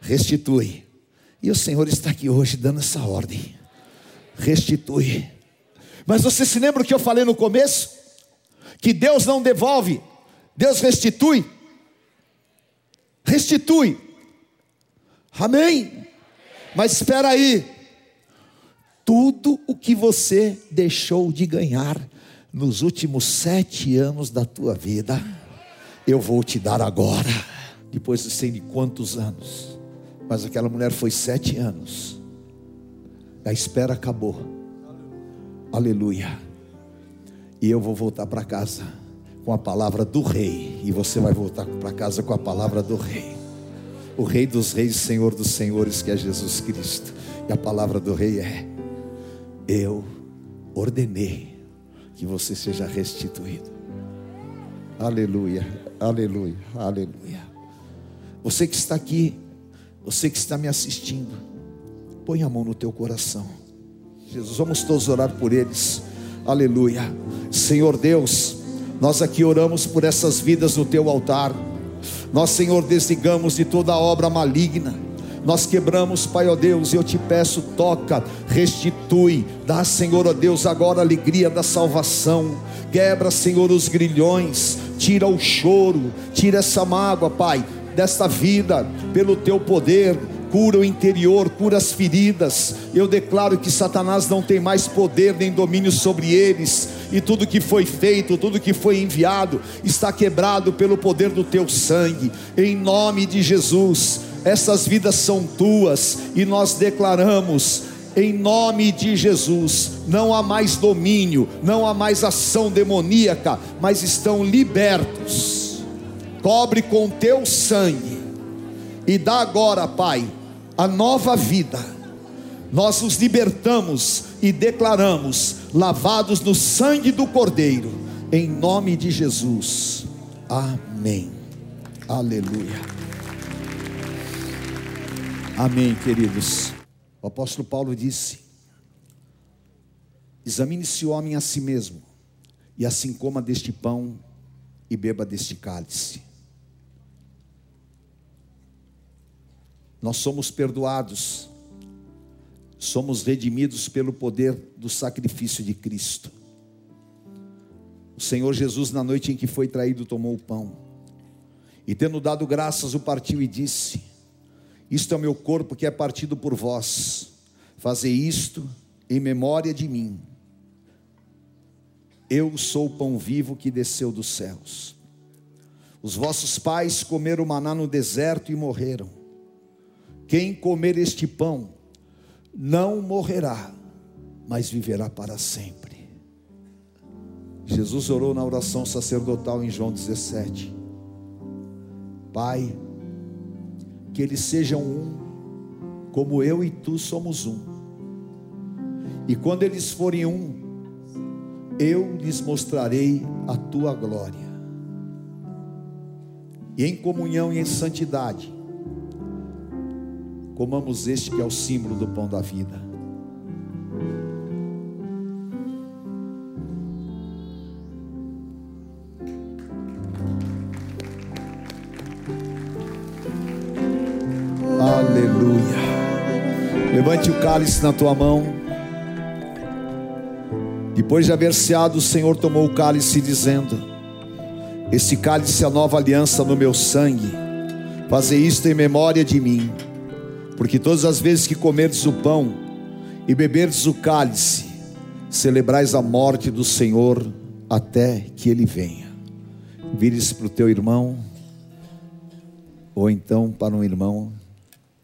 Restitui. 0.00 0.84
E 1.42 1.50
o 1.50 1.54
Senhor 1.54 1.86
está 1.86 2.10
aqui 2.10 2.28
hoje 2.28 2.56
dando 2.56 2.80
essa 2.80 3.00
ordem. 3.00 3.54
Restitui. 4.36 5.37
Mas 6.08 6.22
você 6.22 6.46
se 6.46 6.58
lembra 6.58 6.82
o 6.82 6.86
que 6.86 6.94
eu 6.94 6.98
falei 6.98 7.22
no 7.22 7.34
começo? 7.34 7.90
Que 8.80 8.94
Deus 8.94 9.26
não 9.26 9.42
devolve, 9.42 10.00
Deus 10.56 10.80
restitui. 10.80 11.44
Restitui. 13.22 14.00
Amém? 15.38 16.06
Mas 16.74 16.92
espera 16.92 17.28
aí. 17.28 17.62
Tudo 19.04 19.60
o 19.66 19.74
que 19.74 19.94
você 19.94 20.58
deixou 20.70 21.30
de 21.30 21.44
ganhar 21.44 22.00
nos 22.50 22.80
últimos 22.80 23.26
sete 23.26 23.98
anos 23.98 24.30
da 24.30 24.46
tua 24.46 24.74
vida, 24.74 25.22
eu 26.06 26.18
vou 26.18 26.42
te 26.42 26.58
dar 26.58 26.80
agora, 26.80 27.28
depois 27.92 28.22
de 28.22 28.30
sei 28.30 28.50
de 28.50 28.62
quantos 28.62 29.18
anos, 29.18 29.78
mas 30.26 30.42
aquela 30.42 30.70
mulher 30.70 30.90
foi 30.90 31.10
sete 31.10 31.58
anos, 31.58 32.18
a 33.44 33.52
espera 33.52 33.92
acabou, 33.92 34.57
aleluia, 35.72 36.38
e 37.60 37.70
eu 37.70 37.80
vou 37.80 37.94
voltar 37.94 38.26
para 38.26 38.44
casa, 38.44 38.84
com 39.44 39.52
a 39.52 39.58
palavra 39.58 40.04
do 40.04 40.20
rei. 40.20 40.80
E 40.84 40.92
você 40.92 41.20
vai 41.20 41.32
voltar 41.32 41.64
para 41.64 41.92
casa 41.92 42.22
com 42.22 42.34
a 42.34 42.38
palavra 42.38 42.82
do 42.82 42.96
rei. 42.96 43.36
O 44.16 44.22
rei 44.22 44.46
dos 44.46 44.72
reis, 44.72 44.96
Senhor 44.96 45.34
dos 45.34 45.50
senhores, 45.50 46.02
que 46.02 46.10
é 46.10 46.16
Jesus 46.16 46.60
Cristo. 46.60 47.14
E 47.48 47.52
a 47.52 47.56
palavra 47.56 47.98
do 47.98 48.14
rei 48.14 48.40
é: 48.40 48.66
Eu 49.66 50.04
ordenei 50.74 51.58
que 52.14 52.26
você 52.26 52.54
seja 52.54 52.86
restituído. 52.86 53.70
Aleluia, 54.98 55.66
aleluia, 56.00 56.56
aleluia. 56.74 57.40
Você 58.42 58.66
que 58.66 58.74
está 58.74 58.96
aqui, 58.96 59.38
você 60.04 60.28
que 60.28 60.36
está 60.36 60.58
me 60.58 60.68
assistindo, 60.68 61.30
põe 62.26 62.42
a 62.42 62.48
mão 62.48 62.64
no 62.64 62.74
teu 62.74 62.92
coração. 62.92 63.46
Jesus, 64.30 64.58
vamos 64.58 64.82
todos 64.82 65.08
orar 65.08 65.30
por 65.30 65.54
eles. 65.54 66.02
Aleluia. 66.44 67.10
Senhor 67.50 67.96
Deus, 67.96 68.56
nós 69.00 69.22
aqui 69.22 69.42
oramos 69.42 69.86
por 69.86 70.04
essas 70.04 70.38
vidas 70.38 70.76
no 70.76 70.84
teu 70.84 71.08
altar. 71.08 71.50
Nós, 72.30 72.50
Senhor, 72.50 72.82
desligamos 72.82 73.56
de 73.56 73.64
toda 73.64 73.96
obra 73.96 74.28
maligna. 74.28 74.94
Nós 75.46 75.64
quebramos, 75.64 76.26
Pai, 76.26 76.46
ó 76.46 76.54
Deus, 76.54 76.92
e 76.92 76.96
eu 76.96 77.02
te 77.02 77.16
peço, 77.16 77.62
toca, 77.74 78.22
restitui, 78.46 79.46
dá, 79.66 79.82
Senhor, 79.82 80.26
ó 80.26 80.34
Deus, 80.34 80.66
agora 80.66 80.98
a 80.98 81.02
alegria 81.02 81.48
da 81.48 81.62
salvação. 81.62 82.54
Quebra, 82.92 83.30
Senhor, 83.30 83.70
os 83.70 83.88
grilhões, 83.88 84.76
tira 84.98 85.26
o 85.26 85.38
choro, 85.38 86.12
tira 86.34 86.58
essa 86.58 86.84
mágoa, 86.84 87.30
Pai, 87.30 87.64
desta 87.96 88.28
vida, 88.28 88.86
pelo 89.14 89.36
teu 89.36 89.58
poder 89.58 90.18
cura 90.50 90.78
o 90.78 90.84
interior, 90.84 91.48
cura 91.50 91.76
as 91.76 91.92
feridas. 91.92 92.74
Eu 92.94 93.06
declaro 93.06 93.58
que 93.58 93.70
Satanás 93.70 94.28
não 94.28 94.42
tem 94.42 94.60
mais 94.60 94.86
poder 94.86 95.34
nem 95.38 95.52
domínio 95.52 95.92
sobre 95.92 96.32
eles, 96.32 96.88
e 97.12 97.20
tudo 97.20 97.46
que 97.46 97.60
foi 97.60 97.84
feito, 97.84 98.36
tudo 98.36 98.60
que 98.60 98.72
foi 98.72 99.00
enviado, 99.00 99.60
está 99.84 100.12
quebrado 100.12 100.72
pelo 100.72 100.98
poder 100.98 101.30
do 101.30 101.44
teu 101.44 101.68
sangue, 101.68 102.30
em 102.56 102.76
nome 102.76 103.26
de 103.26 103.42
Jesus. 103.42 104.20
Essas 104.44 104.86
vidas 104.86 105.14
são 105.14 105.44
tuas, 105.44 106.18
e 106.34 106.44
nós 106.44 106.74
declaramos 106.74 107.84
em 108.16 108.32
nome 108.32 108.90
de 108.92 109.16
Jesus. 109.16 109.92
Não 110.06 110.34
há 110.34 110.42
mais 110.42 110.76
domínio, 110.76 111.48
não 111.62 111.86
há 111.86 111.94
mais 111.94 112.24
ação 112.24 112.70
demoníaca, 112.70 113.58
mas 113.80 114.02
estão 114.02 114.44
libertos. 114.44 115.82
Cobre 116.42 116.82
com 116.82 117.08
teu 117.08 117.44
sangue 117.44 118.18
e 119.08 119.16
dá 119.16 119.40
agora, 119.40 119.88
Pai, 119.88 120.28
a 120.78 120.86
nova 120.86 121.36
vida. 121.36 121.84
Nós 122.72 123.02
nos 123.02 123.16
libertamos 123.16 124.24
e 124.40 124.52
declaramos, 124.52 125.56
lavados 125.74 126.40
no 126.40 126.54
sangue 126.54 127.10
do 127.10 127.26
Cordeiro, 127.26 127.90
em 128.30 128.48
nome 128.48 128.96
de 128.96 129.10
Jesus. 129.10 130.06
Amém. 130.48 131.32
Aleluia. 132.06 132.80
Amém, 135.56 135.96
queridos. 135.96 136.72
O 137.20 137.26
apóstolo 137.26 137.66
Paulo 137.66 137.96
disse: 137.96 138.38
Examine-se 140.46 141.04
o 141.04 141.10
homem 141.10 141.34
a 141.34 141.40
si 141.40 141.60
mesmo, 141.60 142.00
e 142.76 142.86
assim 142.86 143.12
coma 143.12 143.42
deste 143.42 143.72
pão 143.72 144.16
e 144.88 144.96
beba 144.96 145.26
deste 145.26 145.56
cálice. 145.56 146.27
Nós 150.00 150.16
somos 150.16 150.50
perdoados, 150.50 151.48
somos 152.78 153.22
redimidos 153.22 153.88
pelo 153.88 154.12
poder 154.12 154.56
do 154.76 154.88
sacrifício 154.88 155.64
de 155.64 155.74
Cristo. 155.74 156.30
O 158.16 158.20
Senhor 158.20 158.52
Jesus, 158.52 158.90
na 158.90 159.02
noite 159.02 159.32
em 159.32 159.36
que 159.36 159.46
foi 159.46 159.68
traído, 159.68 160.04
tomou 160.04 160.34
o 160.34 160.38
pão 160.38 160.88
e, 161.88 161.94
tendo 161.94 162.20
dado 162.20 162.46
graças, 162.46 162.94
o 162.94 163.00
partiu 163.00 163.40
e 163.40 163.46
disse: 163.46 164.02
Isto 164.90 165.14
é 165.14 165.16
o 165.16 165.20
meu 165.20 165.34
corpo 165.34 165.74
que 165.74 165.86
é 165.86 165.90
partido 165.90 166.36
por 166.36 166.54
vós, 166.54 167.30
fazei 167.78 168.12
isto 168.12 168.68
em 169.08 169.18
memória 169.18 169.72
de 169.72 169.88
mim. 169.88 170.20
Eu 172.28 172.58
sou 172.58 172.86
o 172.86 172.90
pão 172.90 173.16
vivo 173.16 173.56
que 173.56 173.70
desceu 173.70 174.12
dos 174.12 174.26
céus. 174.26 174.94
Os 176.02 176.14
vossos 176.14 176.58
pais 176.58 177.02
comeram 177.02 177.46
maná 177.46 177.74
no 177.74 177.88
deserto 177.88 178.52
e 178.52 178.54
morreram. 178.54 179.17
Quem 180.28 180.54
comer 180.54 180.98
este 180.98 181.26
pão 181.26 181.70
não 182.54 183.00
morrerá, 183.00 183.72
mas 184.46 184.68
viverá 184.68 185.08
para 185.08 185.38
sempre. 185.38 186.06
Jesus 187.64 188.10
orou 188.10 188.34
na 188.34 188.44
oração 188.44 188.84
sacerdotal 188.84 189.64
em 189.64 189.70
João 189.70 189.90
17. 189.90 190.76
Pai, 192.30 192.76
que 194.12 194.20
eles 194.20 194.40
sejam 194.40 194.82
um, 194.82 196.10
como 196.12 196.42
eu 196.42 196.62
e 196.62 196.70
tu 196.70 196.98
somos 196.98 197.46
um. 197.46 197.58
E 199.26 199.34
quando 199.34 199.62
eles 199.62 199.90
forem 199.90 200.26
um, 200.26 200.54
eu 201.78 202.16
lhes 202.16 202.42
mostrarei 202.42 203.22
a 203.46 203.56
tua 203.56 203.94
glória. 203.94 204.46
E 206.76 206.84
em 206.84 206.96
comunhão 206.96 207.50
e 207.50 207.58
em 207.58 207.64
santidade, 207.64 208.57
comamos 210.58 211.06
este 211.06 211.30
que 211.30 211.40
é 211.40 211.44
o 211.44 211.50
símbolo 211.52 211.94
do 211.94 212.08
pão 212.08 212.26
da 212.26 212.40
vida. 212.40 212.82
Aleluia. 224.80 225.62
Levante 226.92 227.30
o 227.30 227.40
cálice 227.40 227.80
na 227.80 227.92
tua 227.92 228.12
mão. 228.12 228.42
Depois 230.96 231.24
de 231.24 231.32
haver 231.32 231.54
ceado, 231.54 231.98
o 231.98 232.00
Senhor 232.00 232.36
tomou 232.36 232.66
o 232.66 232.74
cálice, 232.74 233.20
dizendo: 233.20 233.80
Esse 234.90 235.18
cálice 235.18 235.62
é 235.62 235.68
a 235.68 235.70
nova 235.70 235.98
aliança 235.98 236.42
no 236.42 236.56
meu 236.56 236.74
sangue. 236.74 237.30
Fazer 238.08 238.38
isto 238.38 238.66
em 238.66 238.74
memória 238.74 239.24
de 239.24 239.40
mim 239.40 239.70
porque 240.58 240.76
todas 240.76 241.04
as 241.04 241.20
vezes 241.20 241.46
que 241.46 241.54
comerdes 241.54 242.04
o 242.04 242.12
pão 242.12 242.52
e 243.28 243.34
beberdes 243.34 243.86
o 243.86 243.94
cálice, 243.94 244.66
celebrais 245.30 245.94
a 245.94 246.02
morte 246.02 246.50
do 246.50 246.64
Senhor 246.64 247.32
até 247.70 248.26
que 248.34 248.50
ele 248.50 248.66
venha. 248.66 249.06
Vire-se 249.96 250.34
para 250.34 250.46
o 250.46 250.50
teu 250.50 250.68
irmão, 250.68 251.16
ou 252.92 253.08
então 253.08 253.52
para 253.52 253.72
um 253.72 253.84
irmão 253.84 254.32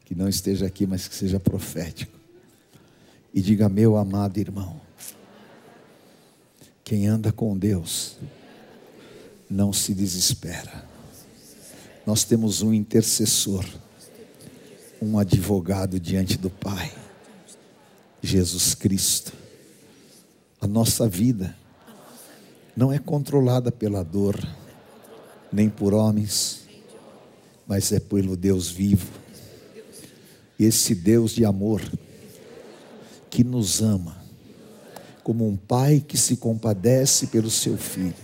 que 0.05 0.13
não 0.13 0.29
esteja 0.29 0.67
aqui, 0.67 0.89
mas 0.89 1.07
que 1.07 1.15
seja 1.15 1.39
profético, 1.39 2.19
e 3.33 3.41
diga: 3.41 3.69
Meu 3.69 3.97
amado 3.97 4.39
irmão, 4.39 4.81
quem 6.83 7.07
anda 7.07 7.31
com 7.31 7.57
Deus 7.57 8.17
não 9.49 9.73
se 9.73 9.95
desespera. 9.95 10.85
Nós 12.05 12.25
temos 12.25 12.61
um 12.61 12.75
intercessor 12.75 13.65
um 15.05 15.19
advogado 15.19 16.01
diante 16.01 16.39
do 16.39 16.49
Pai, 16.49 16.91
Jesus 18.23 18.75
Cristo. 18.75 19.33
A 20.61 20.67
nossa 20.67 21.07
vida 21.07 21.55
não 22.75 22.91
é 22.91 22.99
controlada 22.99 23.71
pela 23.71 24.03
dor, 24.03 24.41
nem 25.53 25.69
por 25.69 25.93
homens, 25.93 26.63
mas 27.67 27.93
é 27.93 28.01
pelo 28.01 28.35
Deus 28.35 28.71
vivo. 28.71 29.07
Esse 30.59 30.95
Deus 30.95 31.33
de 31.33 31.45
amor 31.45 31.83
que 33.29 33.45
nos 33.45 33.83
ama, 33.83 34.17
como 35.23 35.47
um 35.47 35.57
pai 35.57 36.03
que 36.07 36.17
se 36.17 36.37
compadece 36.37 37.27
pelo 37.27 37.51
seu 37.51 37.77
filho. 37.77 38.15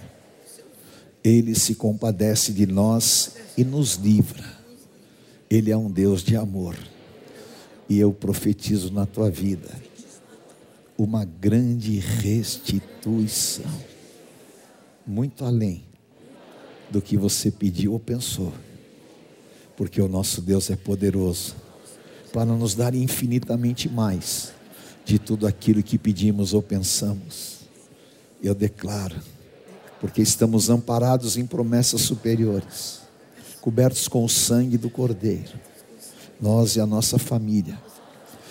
Ele 1.23 1.55
se 1.55 1.75
compadece 1.75 2.53
de 2.53 2.66
nós 2.66 3.33
e 3.57 3.64
nos 3.64 3.97
livra 3.97 4.60
ele 5.51 5.73
é 5.73 5.77
um 5.77 5.91
Deus 5.91 6.23
de 6.23 6.37
amor. 6.37 6.77
E 7.89 7.99
eu 7.99 8.13
profetizo 8.13 8.93
na 8.93 9.05
tua 9.05 9.29
vida 9.29 9.69
uma 10.97 11.25
grande 11.25 11.99
restituição, 11.99 13.71
muito 15.05 15.45
além 15.45 15.83
do 16.89 17.03
que 17.03 17.17
você 17.17 17.51
pediu 17.51 17.95
ou 17.95 17.99
pensou, 17.99 18.53
porque 19.77 20.01
o 20.01 20.07
nosso 20.07 20.41
Deus 20.41 20.71
é 20.71 20.77
poderoso 20.77 21.57
para 22.33 22.45
nos 22.45 22.75
dar 22.75 22.95
infinitamente 22.95 23.89
mais 23.89 24.53
de 25.05 25.19
tudo 25.19 25.49
aquilo 25.49 25.83
que 25.83 25.99
pedimos 25.99 26.55
ou 26.55 26.63
pensamos. 26.63 27.61
Eu 28.41 28.55
declaro, 28.55 29.17
porque 30.01 30.23
estamos 30.23 30.71
amparados 30.71 31.37
em 31.37 31.45
promessas 31.45 32.03
superiores 32.03 33.01
cobertos 33.61 34.09
com 34.09 34.25
o 34.25 34.29
sangue 34.29 34.79
do 34.79 34.90
Cordeiro, 34.90 35.59
nós 36.40 36.77
e 36.77 36.81
a 36.81 36.87
nossa 36.87 37.18
família 37.18 37.79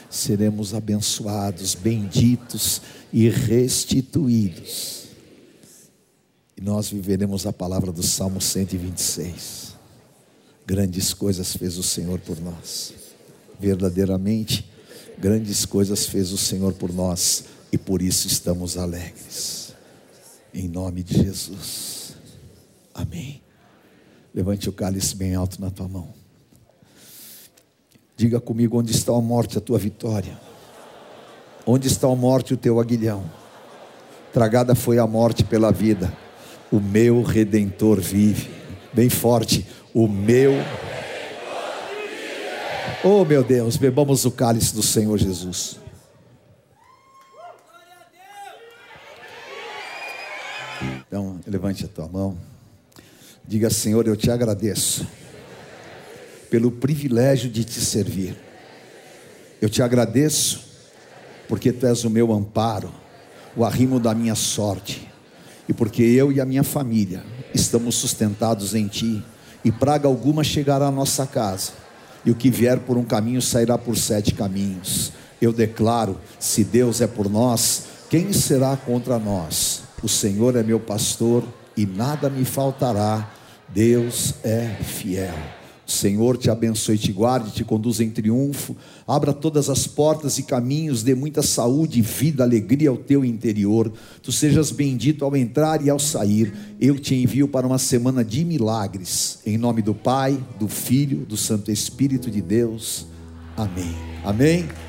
seremos 0.09 0.73
abençoados, 0.73 1.75
benditos 1.75 2.81
e 3.13 3.29
restituídos. 3.29 5.05
E 6.57 6.61
nós 6.61 6.89
viveremos 6.89 7.45
a 7.45 7.53
palavra 7.53 7.91
do 7.91 8.03
Salmo 8.03 8.41
126. 8.41 9.75
Grandes 10.65 11.13
coisas 11.13 11.55
fez 11.55 11.77
o 11.77 11.83
Senhor 11.83 12.19
por 12.19 12.39
nós. 12.41 12.93
Verdadeiramente, 13.59 14.69
grandes 15.17 15.65
coisas 15.65 16.05
fez 16.05 16.31
o 16.31 16.37
Senhor 16.37 16.73
por 16.73 16.93
nós. 16.93 17.45
E 17.71 17.77
por 17.77 18.01
isso 18.01 18.27
estamos 18.27 18.77
alegres. 18.77 19.73
Em 20.53 20.67
nome 20.67 21.03
de 21.03 21.23
Jesus. 21.23 22.15
Amém. 22.93 23.41
Levante 24.39 24.69
o 24.69 24.71
cálice 24.71 25.13
bem 25.15 25.35
alto 25.35 25.59
na 25.59 25.69
tua 25.69 25.89
mão. 25.89 26.07
Diga 28.15 28.39
comigo 28.39 28.79
onde 28.79 28.93
está 28.93 29.11
a 29.11 29.19
morte, 29.19 29.57
a 29.57 29.61
tua 29.61 29.77
vitória. 29.77 30.39
Onde 31.65 31.87
está 31.87 32.07
a 32.07 32.15
morte, 32.15 32.53
o 32.53 32.57
teu 32.57 32.79
aguilhão. 32.79 33.29
Tragada 34.31 34.75
foi 34.75 34.97
a 34.97 35.05
morte 35.05 35.43
pela 35.43 35.71
vida 35.71 36.13
o 36.71 36.79
meu 36.79 37.21
redentor 37.21 37.99
vive. 37.99 38.49
Bem 38.93 39.09
forte, 39.09 39.65
o 39.93 40.07
meu. 40.07 40.53
Oh 43.03 43.23
meu 43.23 43.43
Deus, 43.43 43.77
bebamos 43.77 44.25
o 44.25 44.31
cálice 44.31 44.73
do 44.73 44.83
Senhor 44.83 45.17
Jesus. 45.17 45.79
Então, 50.81 51.39
levante 51.45 51.85
a 51.85 51.87
tua 51.87 52.07
mão. 52.07 52.37
Diga, 53.49 53.71
Senhor, 53.71 54.05
eu 54.05 54.15
te 54.15 54.29
agradeço 54.29 55.07
pelo 56.51 56.69
privilégio 56.69 57.49
de 57.49 57.63
te 57.63 57.81
servir. 57.81 58.37
Eu 59.59 59.67
te 59.67 59.81
agradeço 59.81 60.67
porque 61.47 61.73
tu 61.73 61.87
és 61.87 62.03
o 62.03 62.11
meu 62.11 62.31
amparo, 62.31 62.93
o 63.57 63.65
arrimo 63.65 63.99
da 63.99 64.13
minha 64.13 64.35
sorte 64.35 65.09
e 65.67 65.73
porque 65.73 66.03
eu 66.03 66.31
e 66.31 66.39
a 66.39 66.45
minha 66.45 66.63
família 66.63 67.23
estamos 67.51 67.95
sustentados 67.95 68.75
em 68.75 68.85
Ti, 68.85 69.25
e 69.65 69.71
praga 69.71 70.07
alguma 70.07 70.43
chegará 70.43 70.85
à 70.85 70.91
nossa 70.91 71.25
casa, 71.25 71.71
e 72.23 72.29
o 72.29 72.35
que 72.35 72.51
vier 72.51 72.77
por 72.81 72.97
um 72.97 73.03
caminho 73.03 73.41
sairá 73.41 73.79
por 73.79 73.97
sete 73.97 74.35
caminhos. 74.35 75.11
Eu 75.41 75.51
declaro: 75.51 76.19
se 76.39 76.63
Deus 76.63 77.01
é 77.01 77.07
por 77.07 77.27
nós, 77.27 77.85
quem 78.11 78.31
será 78.31 78.77
contra 78.77 79.17
nós? 79.17 79.81
O 80.03 80.07
Senhor 80.07 80.55
é 80.55 80.61
meu 80.61 80.79
pastor 80.79 81.43
e 81.75 81.87
nada 81.87 82.29
me 82.29 82.45
faltará. 82.45 83.38
Deus 83.73 84.35
é 84.43 84.67
fiel. 84.83 85.59
Senhor 85.91 86.37
te 86.37 86.49
abençoe, 86.49 86.97
te 86.97 87.11
guarde, 87.11 87.51
te 87.51 87.63
conduza 87.63 88.03
em 88.03 88.09
triunfo, 88.09 88.75
abra 89.07 89.33
todas 89.33 89.69
as 89.69 89.87
portas 89.87 90.37
e 90.37 90.43
caminhos, 90.43 91.01
dê 91.01 91.15
muita 91.15 91.41
saúde, 91.41 92.01
vida, 92.01 92.43
alegria 92.43 92.89
ao 92.89 92.97
teu 92.97 93.25
interior. 93.25 93.91
Tu 94.21 94.31
sejas 94.31 94.71
bendito 94.71 95.25
ao 95.25 95.35
entrar 95.35 95.83
e 95.83 95.89
ao 95.89 95.99
sair. 95.99 96.53
Eu 96.79 96.99
te 96.99 97.15
envio 97.15 97.47
para 97.47 97.65
uma 97.65 97.79
semana 97.79 98.23
de 98.23 98.45
milagres. 98.45 99.39
Em 99.45 99.57
nome 99.57 99.81
do 99.81 99.95
Pai, 99.95 100.37
do 100.59 100.67
Filho, 100.67 101.25
do 101.25 101.35
Santo 101.35 101.71
Espírito 101.71 102.29
de 102.29 102.41
Deus. 102.41 103.07
Amém. 103.57 103.95
Amém. 104.23 104.88